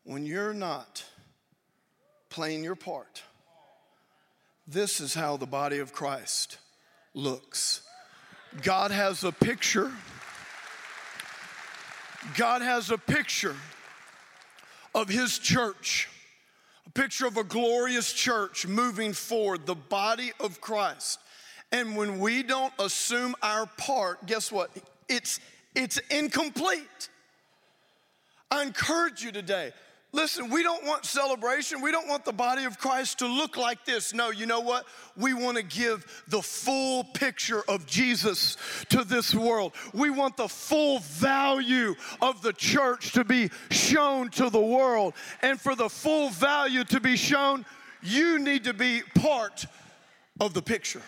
When 0.04 0.26
you're 0.26 0.54
not 0.54 1.04
playing 2.30 2.64
your 2.64 2.76
part, 2.76 3.24
this 4.68 5.00
is 5.00 5.14
how 5.14 5.38
the 5.38 5.46
body 5.46 5.80
of 5.80 5.94
Christ 5.94 6.58
looks. 7.14 7.82
God 8.64 8.92
has 8.92 9.24
a 9.24 9.32
picture 9.32 9.92
God 12.36 12.62
has 12.62 12.92
a 12.92 12.98
picture 12.98 13.56
of 14.94 15.10
His 15.10 15.40
church, 15.40 16.10
a 16.86 16.90
picture 16.92 17.28
of 17.28 17.38
a 17.38 17.44
glorious 17.44 18.12
church 18.12 18.68
moving 18.68 19.14
forward, 19.14 19.66
the 19.66 19.76
body 19.76 20.32
of 20.40 20.60
Christ. 20.62 21.20
And 21.72 21.96
when 21.96 22.20
we 22.20 22.44
don't 22.44 22.74
assume 22.80 23.36
our 23.42 23.66
part, 23.66 24.26
guess 24.26 24.52
what? 24.52 24.72
It's, 25.10 25.40
it's 25.76 25.98
incomplete. 26.10 27.10
I 28.50 28.64
encourage 28.64 29.24
you 29.24 29.32
today 29.32 29.74
Listen, 30.14 30.50
we 30.50 30.64
don't 30.64 30.86
want 30.86 31.06
celebration. 31.06 31.82
We 31.82 31.92
don't 31.92 32.08
want 32.08 32.24
the 32.24 32.32
body 32.32 32.64
of 32.64 32.80
Christ 32.80 33.20
to 33.20 33.28
look 33.28 33.58
like 33.58 33.84
this. 33.84 34.14
No, 34.14 34.30
you 34.30 34.46
know 34.46 34.62
what? 34.62 34.86
We 35.18 35.34
want 35.34 35.58
to 35.58 35.64
give 35.64 36.24
the 36.30 36.42
full 36.42 37.04
picture 37.04 37.62
of 37.68 37.86
Jesus 37.86 38.56
to 38.90 39.04
this 39.04 39.36
world. 39.36 39.74
We 39.94 40.10
want 40.10 40.38
the 40.38 40.48
full 40.48 41.00
value 41.00 41.94
of 42.22 42.42
the 42.42 42.54
church 42.54 43.12
to 43.14 43.26
be 43.26 43.52
shown 43.70 44.30
to 44.32 44.50
the 44.50 44.62
world. 44.62 45.14
And 45.42 45.60
for 45.60 45.76
the 45.76 45.90
full 45.90 46.30
value 46.30 46.86
to 46.86 47.02
be 47.02 47.18
shown, 47.18 47.66
you 48.02 48.40
need 48.40 48.64
to 48.64 48.74
be 48.74 49.02
part 49.16 49.66
of 50.40 50.54
the 50.54 50.62
picture. 50.62 51.02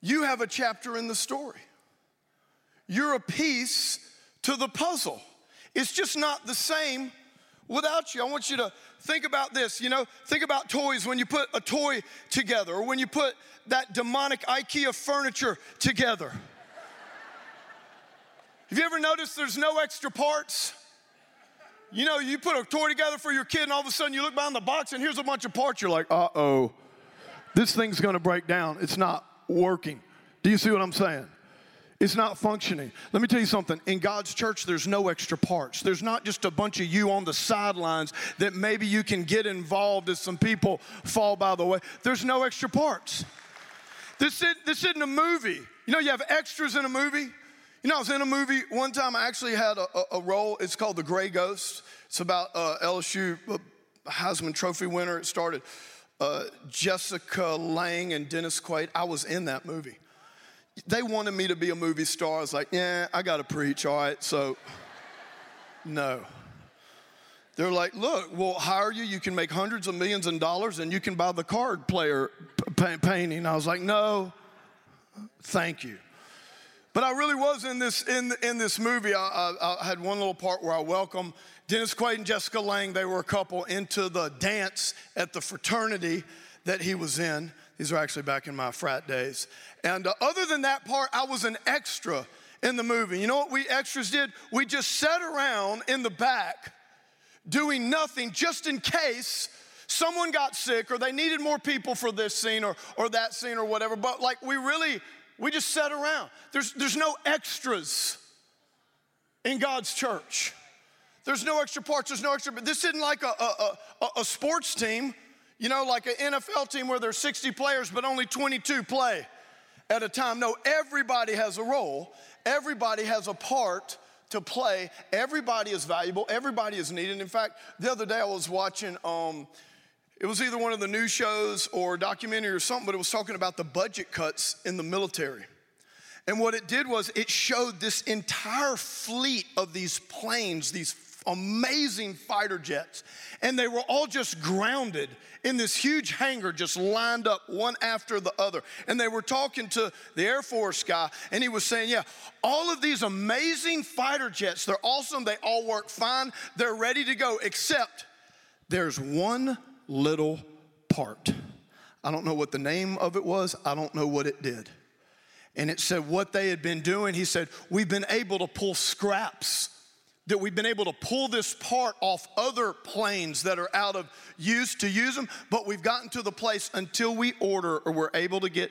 You 0.00 0.24
have 0.24 0.40
a 0.40 0.46
chapter 0.46 0.96
in 0.96 1.06
the 1.06 1.14
story, 1.14 1.60
you're 2.88 3.14
a 3.14 3.20
piece 3.20 4.00
to 4.42 4.56
the 4.56 4.68
puzzle. 4.68 5.22
It's 5.74 5.92
just 5.92 6.16
not 6.16 6.46
the 6.46 6.54
same 6.54 7.12
without 7.68 8.14
you. 8.14 8.24
I 8.24 8.30
want 8.30 8.50
you 8.50 8.56
to 8.56 8.72
think 9.00 9.24
about 9.24 9.54
this. 9.54 9.80
You 9.80 9.90
know, 9.90 10.06
think 10.26 10.42
about 10.42 10.68
toys 10.68 11.06
when 11.06 11.18
you 11.18 11.26
put 11.26 11.48
a 11.54 11.60
toy 11.60 12.00
together 12.30 12.74
or 12.74 12.84
when 12.84 12.98
you 12.98 13.06
put 13.06 13.34
that 13.68 13.92
demonic 13.92 14.40
IKEA 14.42 14.94
furniture 14.94 15.58
together. 15.78 16.32
Have 18.68 18.78
you 18.78 18.84
ever 18.84 18.98
noticed 18.98 19.36
there's 19.36 19.56
no 19.56 19.78
extra 19.78 20.10
parts? 20.10 20.74
You 21.90 22.04
know, 22.04 22.18
you 22.18 22.38
put 22.38 22.56
a 22.56 22.64
toy 22.64 22.88
together 22.88 23.16
for 23.16 23.32
your 23.32 23.46
kid, 23.46 23.62
and 23.62 23.72
all 23.72 23.80
of 23.80 23.86
a 23.86 23.90
sudden 23.90 24.12
you 24.12 24.20
look 24.20 24.34
behind 24.34 24.54
the 24.54 24.60
box, 24.60 24.92
and 24.92 25.02
here's 25.02 25.16
a 25.16 25.22
bunch 25.22 25.46
of 25.46 25.54
parts. 25.54 25.80
You're 25.80 25.90
like, 25.90 26.06
uh 26.10 26.28
oh, 26.34 26.72
this 27.54 27.74
thing's 27.74 27.98
gonna 27.98 28.18
break 28.18 28.46
down. 28.46 28.76
It's 28.80 28.98
not 28.98 29.24
working. 29.48 30.02
Do 30.42 30.50
you 30.50 30.58
see 30.58 30.70
what 30.70 30.82
I'm 30.82 30.92
saying? 30.92 31.26
It's 32.00 32.14
not 32.14 32.38
functioning. 32.38 32.92
Let 33.12 33.22
me 33.22 33.26
tell 33.26 33.40
you 33.40 33.46
something. 33.46 33.80
In 33.86 33.98
God's 33.98 34.32
church, 34.32 34.66
there's 34.66 34.86
no 34.86 35.08
extra 35.08 35.36
parts. 35.36 35.82
There's 35.82 36.02
not 36.02 36.24
just 36.24 36.44
a 36.44 36.50
bunch 36.50 36.78
of 36.78 36.86
you 36.86 37.10
on 37.10 37.24
the 37.24 37.34
sidelines 37.34 38.12
that 38.38 38.54
maybe 38.54 38.86
you 38.86 39.02
can 39.02 39.24
get 39.24 39.46
involved 39.46 40.08
as 40.08 40.20
some 40.20 40.38
people 40.38 40.78
fall 41.04 41.34
by 41.34 41.56
the 41.56 41.66
way. 41.66 41.80
There's 42.04 42.24
no 42.24 42.44
extra 42.44 42.68
parts. 42.68 43.24
This, 44.20 44.42
is, 44.42 44.54
this 44.64 44.84
isn't 44.84 45.02
a 45.02 45.08
movie. 45.08 45.60
You 45.86 45.92
know, 45.92 45.98
you 45.98 46.10
have 46.10 46.22
extras 46.28 46.76
in 46.76 46.84
a 46.84 46.88
movie. 46.88 47.26
You 47.82 47.90
know, 47.90 47.96
I 47.96 47.98
was 47.98 48.10
in 48.10 48.22
a 48.22 48.26
movie 48.26 48.60
one 48.70 48.92
time. 48.92 49.16
I 49.16 49.26
actually 49.26 49.56
had 49.56 49.76
a, 49.76 49.86
a, 49.94 50.18
a 50.18 50.20
role. 50.20 50.56
It's 50.60 50.76
called 50.76 50.96
The 50.96 51.02
Gray 51.02 51.30
Ghost. 51.30 51.82
It's 52.06 52.20
about 52.20 52.50
uh, 52.54 52.76
LSU 52.80 53.38
uh, 53.48 53.58
Heisman 54.06 54.54
Trophy 54.54 54.86
winner. 54.86 55.18
It 55.18 55.26
started 55.26 55.62
uh, 56.20 56.44
Jessica 56.68 57.56
Lange 57.56 58.12
and 58.12 58.28
Dennis 58.28 58.60
Quaid. 58.60 58.88
I 58.94 59.02
was 59.02 59.24
in 59.24 59.46
that 59.46 59.64
movie 59.64 59.98
they 60.86 61.02
wanted 61.02 61.32
me 61.32 61.48
to 61.48 61.56
be 61.56 61.70
a 61.70 61.74
movie 61.74 62.04
star. 62.04 62.38
I 62.38 62.40
was 62.40 62.52
like, 62.52 62.68
yeah, 62.70 63.08
I 63.12 63.22
got 63.22 63.38
to 63.38 63.44
preach, 63.44 63.86
all 63.86 63.96
right, 63.96 64.22
so 64.22 64.56
no. 65.84 66.20
they're 67.56 67.72
like, 67.72 67.94
look, 67.94 68.36
we'll 68.36 68.54
hire 68.54 68.92
you. 68.92 69.02
You 69.02 69.20
can 69.20 69.34
make 69.34 69.50
hundreds 69.50 69.86
of 69.88 69.94
millions 69.94 70.26
of 70.26 70.38
dollars 70.38 70.78
and 70.78 70.92
you 70.92 71.00
can 71.00 71.14
buy 71.14 71.32
the 71.32 71.44
card 71.44 71.88
player 71.88 72.30
p- 72.76 72.96
painting. 72.98 73.46
I 73.46 73.54
was 73.54 73.66
like, 73.66 73.80
no, 73.80 74.32
thank 75.42 75.82
you. 75.82 75.98
But 76.92 77.04
I 77.04 77.12
really 77.12 77.34
was 77.34 77.64
in 77.64 77.78
this, 77.78 78.02
in, 78.08 78.32
in 78.42 78.58
this 78.58 78.78
movie. 78.78 79.14
I, 79.14 79.54
I, 79.60 79.76
I 79.80 79.84
had 79.84 80.00
one 80.00 80.18
little 80.18 80.34
part 80.34 80.62
where 80.62 80.72
I 80.72 80.80
welcome 80.80 81.32
Dennis 81.66 81.94
Quaid 81.94 82.16
and 82.16 82.26
Jessica 82.26 82.60
Lange. 82.60 82.92
They 82.92 83.04
were 83.04 83.20
a 83.20 83.24
couple 83.24 83.64
into 83.64 84.08
the 84.08 84.30
dance 84.38 84.94
at 85.16 85.32
the 85.32 85.40
fraternity 85.40 86.24
that 86.64 86.80
he 86.80 86.94
was 86.94 87.18
in. 87.18 87.52
These 87.78 87.92
are 87.92 87.96
actually 87.96 88.22
back 88.22 88.48
in 88.48 88.56
my 88.56 88.72
frat 88.72 89.06
days. 89.06 89.46
And 89.84 90.06
uh, 90.06 90.14
other 90.20 90.44
than 90.46 90.62
that 90.62 90.84
part, 90.84 91.08
I 91.12 91.24
was 91.24 91.44
an 91.44 91.56
extra 91.66 92.26
in 92.62 92.76
the 92.76 92.82
movie. 92.82 93.20
You 93.20 93.28
know 93.28 93.36
what 93.36 93.52
we 93.52 93.68
extras 93.68 94.10
did? 94.10 94.32
We 94.52 94.66
just 94.66 94.90
sat 94.92 95.22
around 95.22 95.82
in 95.86 96.02
the 96.02 96.10
back 96.10 96.74
doing 97.48 97.88
nothing 97.88 98.32
just 98.32 98.66
in 98.66 98.80
case 98.80 99.48
someone 99.86 100.32
got 100.32 100.56
sick 100.56 100.90
or 100.90 100.98
they 100.98 101.12
needed 101.12 101.40
more 101.40 101.58
people 101.58 101.94
for 101.94 102.10
this 102.10 102.34
scene 102.34 102.64
or, 102.64 102.76
or 102.96 103.08
that 103.10 103.32
scene 103.32 103.56
or 103.56 103.64
whatever. 103.64 103.94
But 103.94 104.20
like 104.20 104.42
we 104.42 104.56
really, 104.56 105.00
we 105.38 105.52
just 105.52 105.68
sat 105.68 105.92
around. 105.92 106.30
There's, 106.52 106.72
there's 106.72 106.96
no 106.96 107.16
extras 107.24 108.18
in 109.44 109.58
God's 109.58 109.94
church. 109.94 110.52
There's 111.24 111.44
no 111.44 111.60
extra 111.60 111.82
parts, 111.82 112.10
there's 112.10 112.22
no 112.22 112.32
extra, 112.32 112.52
but 112.52 112.64
this 112.64 112.84
isn't 112.84 113.00
like 113.00 113.22
a, 113.22 113.34
a, 113.38 113.78
a, 114.00 114.08
a 114.20 114.24
sports 114.24 114.74
team 114.74 115.14
you 115.58 115.68
know, 115.68 115.84
like 115.84 116.06
an 116.06 116.32
NFL 116.32 116.68
team 116.68 116.88
where 116.88 116.98
there's 116.98 117.18
60 117.18 117.52
players, 117.52 117.90
but 117.90 118.04
only 118.04 118.26
22 118.26 118.82
play 118.84 119.26
at 119.90 120.02
a 120.02 120.08
time. 120.08 120.38
No, 120.38 120.56
everybody 120.64 121.34
has 121.34 121.58
a 121.58 121.62
role, 121.62 122.12
everybody 122.46 123.04
has 123.04 123.28
a 123.28 123.34
part 123.34 123.98
to 124.30 124.40
play. 124.40 124.90
Everybody 125.12 125.70
is 125.70 125.84
valuable, 125.84 126.26
everybody 126.28 126.76
is 126.76 126.92
needed. 126.92 127.20
In 127.20 127.28
fact, 127.28 127.58
the 127.80 127.90
other 127.90 128.06
day 128.06 128.20
I 128.20 128.24
was 128.24 128.48
watching, 128.48 128.96
um, 129.04 129.46
it 130.20 130.26
was 130.26 130.42
either 130.42 130.58
one 130.58 130.72
of 130.72 130.80
the 130.80 130.88
news 130.88 131.10
shows 131.10 131.68
or 131.68 131.96
documentary 131.96 132.50
or 132.50 132.60
something, 132.60 132.86
but 132.86 132.94
it 132.94 132.98
was 132.98 133.10
talking 133.10 133.34
about 133.34 133.56
the 133.56 133.64
budget 133.64 134.10
cuts 134.10 134.56
in 134.64 134.76
the 134.76 134.82
military. 134.82 135.44
And 136.26 136.38
what 136.38 136.54
it 136.54 136.68
did 136.68 136.86
was 136.86 137.10
it 137.14 137.30
showed 137.30 137.80
this 137.80 138.02
entire 138.02 138.76
fleet 138.76 139.46
of 139.56 139.72
these 139.72 139.98
planes, 139.98 140.72
these 140.72 140.92
amazing 141.28 142.14
fighter 142.14 142.58
jets, 142.58 143.04
and 143.42 143.58
they 143.58 143.68
were 143.68 143.82
all 143.88 144.06
just 144.06 144.40
grounded 144.40 145.08
in 145.44 145.56
this 145.56 145.76
huge 145.76 146.12
hangar, 146.12 146.52
just 146.52 146.76
lined 146.76 147.28
up 147.28 147.42
one 147.48 147.76
after 147.80 148.18
the 148.18 148.32
other. 148.38 148.62
And 148.88 148.98
they 148.98 149.08
were 149.08 149.22
talking 149.22 149.68
to 149.70 149.92
the 150.16 150.24
Air 150.24 150.42
Force 150.42 150.82
guy, 150.82 151.10
and 151.30 151.42
he 151.42 151.48
was 151.48 151.64
saying, 151.64 151.90
Yeah, 151.90 152.02
all 152.42 152.72
of 152.72 152.80
these 152.80 153.02
amazing 153.02 153.82
fighter 153.84 154.30
jets, 154.30 154.64
they're 154.64 154.76
awesome, 154.82 155.24
they 155.24 155.36
all 155.42 155.66
work 155.66 155.88
fine, 155.88 156.32
they're 156.56 156.74
ready 156.74 157.04
to 157.04 157.14
go, 157.14 157.38
except 157.42 158.06
there's 158.68 158.98
one 158.98 159.56
little 159.86 160.40
part. 160.88 161.32
I 162.02 162.10
don't 162.10 162.24
know 162.24 162.34
what 162.34 162.52
the 162.52 162.58
name 162.58 162.98
of 162.98 163.16
it 163.16 163.24
was, 163.24 163.54
I 163.64 163.74
don't 163.74 163.94
know 163.94 164.06
what 164.06 164.26
it 164.26 164.42
did. 164.42 164.68
And 165.56 165.70
it 165.70 165.80
said 165.80 166.08
what 166.08 166.32
they 166.32 166.50
had 166.50 166.62
been 166.62 166.80
doing. 166.80 167.14
He 167.14 167.24
said, 167.24 167.48
We've 167.68 167.88
been 167.88 168.06
able 168.10 168.38
to 168.38 168.46
pull 168.46 168.74
scraps 168.74 169.70
that 170.28 170.38
we've 170.38 170.54
been 170.54 170.66
able 170.66 170.84
to 170.84 170.92
pull 170.92 171.28
this 171.28 171.54
part 171.54 171.96
off 172.00 172.28
other 172.36 172.72
planes 172.72 173.42
that 173.42 173.58
are 173.58 173.68
out 173.74 173.96
of 173.96 174.08
use 174.36 174.74
to 174.76 174.88
use 174.88 175.16
them, 175.16 175.28
but 175.50 175.66
we've 175.66 175.82
gotten 175.82 176.08
to 176.10 176.22
the 176.22 176.32
place 176.32 176.70
until 176.74 177.16
we 177.16 177.32
order 177.40 177.78
or 177.78 177.92
we're 177.92 178.10
able 178.14 178.40
to 178.40 178.50
get 178.50 178.70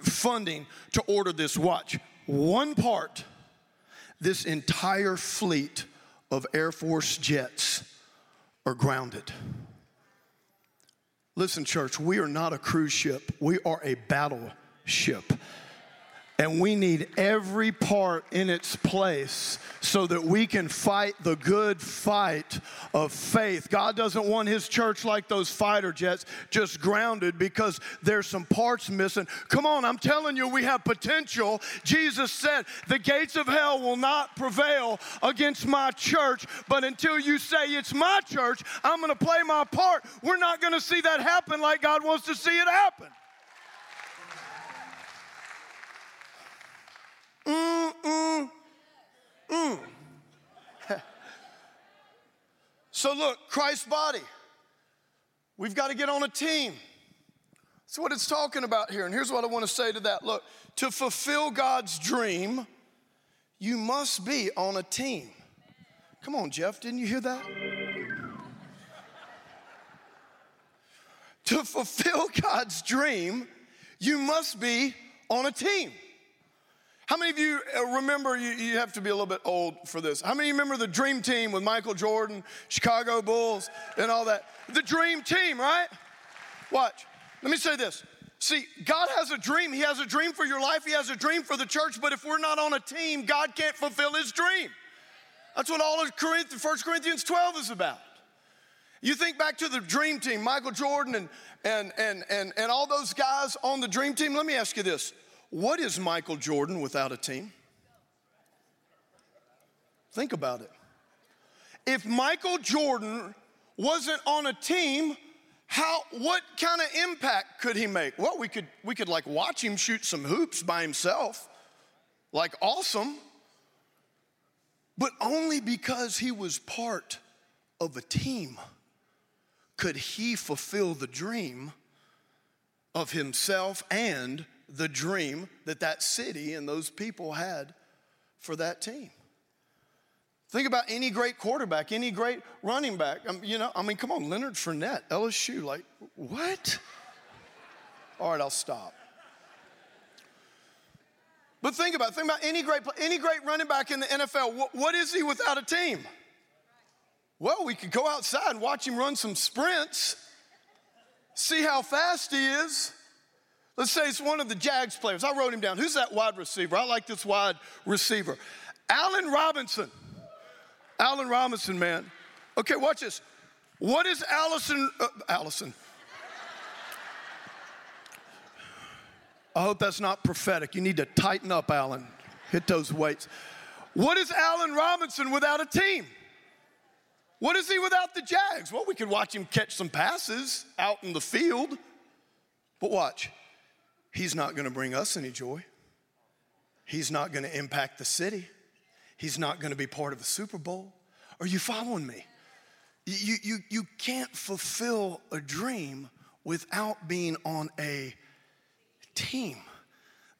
funding 0.00 0.66
to 0.92 1.02
order 1.02 1.32
this 1.32 1.56
watch. 1.56 1.98
One 2.26 2.74
part, 2.74 3.24
this 4.20 4.44
entire 4.44 5.16
fleet 5.16 5.84
of 6.30 6.46
Air 6.54 6.72
Force 6.72 7.18
jets 7.18 7.82
are 8.64 8.74
grounded. 8.74 9.32
Listen, 11.36 11.64
church, 11.64 11.98
we 11.98 12.18
are 12.18 12.28
not 12.28 12.52
a 12.52 12.58
cruise 12.58 12.92
ship, 12.92 13.32
we 13.40 13.58
are 13.66 13.80
a 13.82 13.94
battleship. 14.08 15.32
And 16.36 16.60
we 16.60 16.74
need 16.74 17.06
every 17.16 17.70
part 17.70 18.24
in 18.32 18.50
its 18.50 18.74
place 18.74 19.58
so 19.80 20.04
that 20.08 20.24
we 20.24 20.48
can 20.48 20.66
fight 20.66 21.14
the 21.22 21.36
good 21.36 21.80
fight 21.80 22.58
of 22.92 23.12
faith. 23.12 23.70
God 23.70 23.94
doesn't 23.94 24.24
want 24.24 24.48
His 24.48 24.68
church 24.68 25.04
like 25.04 25.28
those 25.28 25.48
fighter 25.48 25.92
jets, 25.92 26.26
just 26.50 26.80
grounded 26.80 27.38
because 27.38 27.78
there's 28.02 28.26
some 28.26 28.44
parts 28.46 28.90
missing. 28.90 29.28
Come 29.48 29.64
on, 29.64 29.84
I'm 29.84 29.98
telling 29.98 30.36
you, 30.36 30.48
we 30.48 30.64
have 30.64 30.82
potential. 30.82 31.62
Jesus 31.84 32.32
said, 32.32 32.64
The 32.88 32.98
gates 32.98 33.36
of 33.36 33.46
hell 33.46 33.80
will 33.80 33.96
not 33.96 34.34
prevail 34.34 34.98
against 35.22 35.68
my 35.68 35.92
church, 35.92 36.46
but 36.68 36.82
until 36.82 37.16
you 37.16 37.38
say 37.38 37.66
it's 37.66 37.94
my 37.94 38.18
church, 38.26 38.60
I'm 38.82 39.00
gonna 39.00 39.14
play 39.14 39.42
my 39.46 39.62
part. 39.62 40.04
We're 40.20 40.36
not 40.38 40.60
gonna 40.60 40.80
see 40.80 41.00
that 41.00 41.20
happen 41.20 41.60
like 41.60 41.80
God 41.80 42.02
wants 42.02 42.26
to 42.26 42.34
see 42.34 42.58
it 42.58 42.66
happen. 42.66 43.06
Mm, 47.46 47.92
mm, 48.04 48.50
mm. 49.50 49.78
so, 52.90 53.14
look, 53.14 53.38
Christ's 53.48 53.86
body. 53.86 54.20
We've 55.56 55.74
got 55.74 55.88
to 55.88 55.94
get 55.94 56.08
on 56.08 56.22
a 56.22 56.28
team. 56.28 56.72
That's 57.86 57.98
what 57.98 58.12
it's 58.12 58.26
talking 58.26 58.64
about 58.64 58.90
here. 58.90 59.04
And 59.04 59.14
here's 59.14 59.30
what 59.30 59.44
I 59.44 59.46
want 59.46 59.64
to 59.64 59.72
say 59.72 59.92
to 59.92 60.00
that 60.00 60.24
look, 60.24 60.42
to 60.76 60.90
fulfill 60.90 61.50
God's 61.50 61.98
dream, 61.98 62.66
you 63.58 63.76
must 63.76 64.24
be 64.24 64.50
on 64.56 64.76
a 64.76 64.82
team. 64.82 65.30
Come 66.24 66.34
on, 66.34 66.50
Jeff, 66.50 66.80
didn't 66.80 66.98
you 66.98 67.06
hear 67.06 67.20
that? 67.20 67.44
to 71.44 71.62
fulfill 71.64 72.28
God's 72.40 72.82
dream, 72.82 73.46
you 73.98 74.18
must 74.18 74.60
be 74.60 74.94
on 75.28 75.46
a 75.46 75.52
team. 75.52 75.92
How 77.06 77.16
many 77.16 77.30
of 77.30 77.38
you 77.38 77.60
uh, 77.76 77.84
remember, 77.84 78.36
you, 78.36 78.50
you, 78.50 78.78
have 78.78 78.92
to 78.94 79.00
be 79.00 79.10
a 79.10 79.12
little 79.12 79.26
bit 79.26 79.40
old 79.44 79.76
for 79.86 80.00
this. 80.00 80.22
How 80.22 80.32
many 80.32 80.48
of 80.48 80.54
you 80.54 80.60
remember 80.60 80.78
the 80.78 80.90
dream 80.90 81.20
team 81.20 81.52
with 81.52 81.62
Michael 81.62 81.94
Jordan, 81.94 82.42
Chicago 82.68 83.20
Bulls, 83.20 83.68
and 83.98 84.10
all 84.10 84.24
that? 84.24 84.46
The 84.72 84.82
dream 84.82 85.22
team, 85.22 85.60
right? 85.60 85.88
Watch. 86.70 87.04
Let 87.42 87.50
me 87.50 87.58
say 87.58 87.76
this. 87.76 88.02
See, 88.38 88.64
God 88.84 89.08
has 89.16 89.30
a 89.30 89.38
dream. 89.38 89.72
He 89.72 89.80
has 89.80 90.00
a 90.00 90.06
dream 90.06 90.32
for 90.32 90.44
your 90.44 90.60
life. 90.60 90.84
He 90.84 90.92
has 90.92 91.10
a 91.10 91.16
dream 91.16 91.42
for 91.42 91.56
the 91.56 91.66
church. 91.66 92.00
But 92.00 92.12
if 92.12 92.24
we're 92.24 92.38
not 92.38 92.58
on 92.58 92.72
a 92.72 92.80
team, 92.80 93.24
God 93.24 93.54
can't 93.54 93.76
fulfill 93.76 94.14
his 94.14 94.32
dream. 94.32 94.70
That's 95.56 95.70
what 95.70 95.80
all 95.80 96.02
of 96.02 96.16
Corinthians, 96.16 96.64
1 96.64 96.78
Corinthians 96.84 97.22
12 97.22 97.56
is 97.58 97.70
about. 97.70 97.98
You 99.02 99.14
think 99.14 99.38
back 99.38 99.58
to 99.58 99.68
the 99.68 99.80
dream 99.80 100.18
team, 100.18 100.42
Michael 100.42 100.70
Jordan 100.70 101.14
and, 101.14 101.28
and, 101.64 101.92
and, 101.98 102.24
and, 102.30 102.52
and 102.56 102.70
all 102.70 102.86
those 102.86 103.12
guys 103.12 103.56
on 103.62 103.80
the 103.80 103.88
dream 103.88 104.14
team. 104.14 104.34
Let 104.34 104.46
me 104.46 104.54
ask 104.54 104.76
you 104.76 104.82
this 104.82 105.12
what 105.54 105.78
is 105.78 106.00
Michael 106.00 106.34
Jordan 106.34 106.80
without 106.80 107.12
a 107.12 107.16
team? 107.16 107.52
Think 110.10 110.32
about 110.32 110.60
it. 110.62 110.70
If 111.86 112.04
Michael 112.04 112.58
Jordan 112.58 113.36
wasn't 113.76 114.20
on 114.26 114.46
a 114.46 114.52
team, 114.52 115.16
how 115.68 116.00
what 116.10 116.42
kind 116.60 116.80
of 116.80 116.88
impact 117.08 117.60
could 117.60 117.76
he 117.76 117.86
make? 117.86 118.18
Well, 118.18 118.36
we 118.36 118.48
could 118.48 118.66
we 118.82 118.96
could 118.96 119.08
like 119.08 119.28
watch 119.28 119.62
him 119.62 119.76
shoot 119.76 120.04
some 120.04 120.24
hoops 120.24 120.60
by 120.60 120.82
himself. 120.82 121.48
Like 122.32 122.56
awesome. 122.60 123.14
But 124.98 125.12
only 125.20 125.60
because 125.60 126.18
he 126.18 126.32
was 126.32 126.58
part 126.58 127.18
of 127.80 127.96
a 127.96 128.02
team 128.02 128.58
could 129.76 129.94
he 129.94 130.34
fulfill 130.34 130.94
the 130.94 131.06
dream 131.06 131.72
of 132.92 133.12
himself 133.12 133.84
and 133.88 134.46
the 134.76 134.88
dream 134.88 135.48
that 135.64 135.80
that 135.80 136.02
city 136.02 136.54
and 136.54 136.68
those 136.68 136.90
people 136.90 137.32
had 137.32 137.74
for 138.38 138.56
that 138.56 138.82
team. 138.82 139.10
Think 140.50 140.68
about 140.68 140.84
any 140.88 141.10
great 141.10 141.38
quarterback, 141.38 141.92
any 141.92 142.10
great 142.10 142.40
running 142.62 142.96
back. 142.96 143.20
Um, 143.28 143.40
you 143.42 143.58
know, 143.58 143.70
I 143.74 143.82
mean, 143.82 143.96
come 143.96 144.12
on, 144.12 144.28
Leonard 144.28 144.54
Fournette, 144.54 145.02
LSU, 145.10 145.62
like, 145.62 145.84
what? 146.14 146.78
All 148.20 148.32
right, 148.32 148.40
I'll 148.40 148.50
stop. 148.50 148.94
But 151.60 151.74
think 151.74 151.96
about 151.96 152.14
think 152.14 152.26
about 152.26 152.40
any 152.42 152.62
great 152.62 152.82
any 152.98 153.16
great 153.16 153.42
running 153.44 153.66
back 153.66 153.90
in 153.90 154.00
the 154.00 154.06
NFL. 154.06 154.54
What, 154.54 154.74
what 154.74 154.94
is 154.94 155.14
he 155.14 155.22
without 155.22 155.56
a 155.56 155.62
team? 155.62 156.00
Well, 157.38 157.64
we 157.64 157.74
could 157.74 157.90
go 157.90 158.06
outside 158.06 158.50
and 158.50 158.60
watch 158.60 158.86
him 158.86 158.96
run 158.96 159.16
some 159.16 159.34
sprints, 159.34 160.16
see 161.34 161.62
how 161.62 161.80
fast 161.82 162.32
he 162.32 162.46
is. 162.46 162.92
Let's 163.76 163.90
say 163.90 164.02
it's 164.08 164.20
one 164.20 164.40
of 164.40 164.48
the 164.48 164.54
Jags 164.54 164.96
players. 164.96 165.24
I 165.24 165.36
wrote 165.36 165.52
him 165.52 165.60
down. 165.60 165.78
Who's 165.78 165.94
that 165.94 166.12
wide 166.12 166.36
receiver? 166.36 166.76
I 166.76 166.84
like 166.84 167.06
this 167.06 167.26
wide 167.26 167.56
receiver. 167.86 168.38
Allen 168.88 169.30
Robinson. 169.30 169.90
Allen 170.98 171.28
Robinson, 171.28 171.78
man. 171.78 172.10
Okay, 172.56 172.76
watch 172.76 173.00
this. 173.00 173.20
What 173.80 174.06
is 174.06 174.22
Allison? 174.30 174.90
Uh, 175.00 175.08
Allison. 175.28 175.74
I 179.56 179.62
hope 179.62 179.78
that's 179.78 180.00
not 180.00 180.22
prophetic. 180.24 180.74
You 180.74 180.80
need 180.80 180.96
to 180.96 181.04
tighten 181.04 181.52
up, 181.52 181.70
Allen. 181.70 182.06
Hit 182.50 182.66
those 182.66 182.92
weights. 182.92 183.28
What 183.94 184.18
is 184.18 184.30
Allen 184.30 184.74
Robinson 184.74 185.30
without 185.30 185.60
a 185.60 185.66
team? 185.66 186.06
What 187.38 187.56
is 187.56 187.68
he 187.68 187.78
without 187.78 188.14
the 188.14 188.22
Jags? 188.22 188.72
Well, 188.72 188.84
we 188.86 188.94
could 188.94 189.08
watch 189.08 189.34
him 189.34 189.44
catch 189.46 189.74
some 189.74 189.88
passes 189.88 190.64
out 190.78 191.02
in 191.02 191.12
the 191.12 191.20
field. 191.20 191.76
But 192.80 192.90
watch, 192.90 193.30
he's 194.14 194.34
not 194.34 194.54
going 194.54 194.64
to 194.64 194.70
bring 194.70 194.94
us 194.94 195.16
any 195.16 195.30
joy. 195.30 195.64
He's 196.84 197.10
not 197.10 197.32
going 197.32 197.44
to 197.44 197.58
impact 197.58 197.98
the 197.98 198.04
city. 198.04 198.46
He's 199.16 199.38
not 199.38 199.60
going 199.60 199.70
to 199.70 199.76
be 199.76 199.86
part 199.86 200.12
of 200.12 200.18
the 200.18 200.24
Super 200.24 200.58
Bowl. 200.58 200.92
Are 201.40 201.46
you 201.46 201.58
following 201.58 202.06
me? 202.06 202.24
You, 203.06 203.36
you, 203.42 203.58
you 203.68 203.82
can't 203.98 204.34
fulfill 204.34 205.20
a 205.30 205.40
dream 205.40 206.08
without 206.44 207.08
being 207.08 207.36
on 207.44 207.70
a 207.78 208.14
team. 209.14 209.58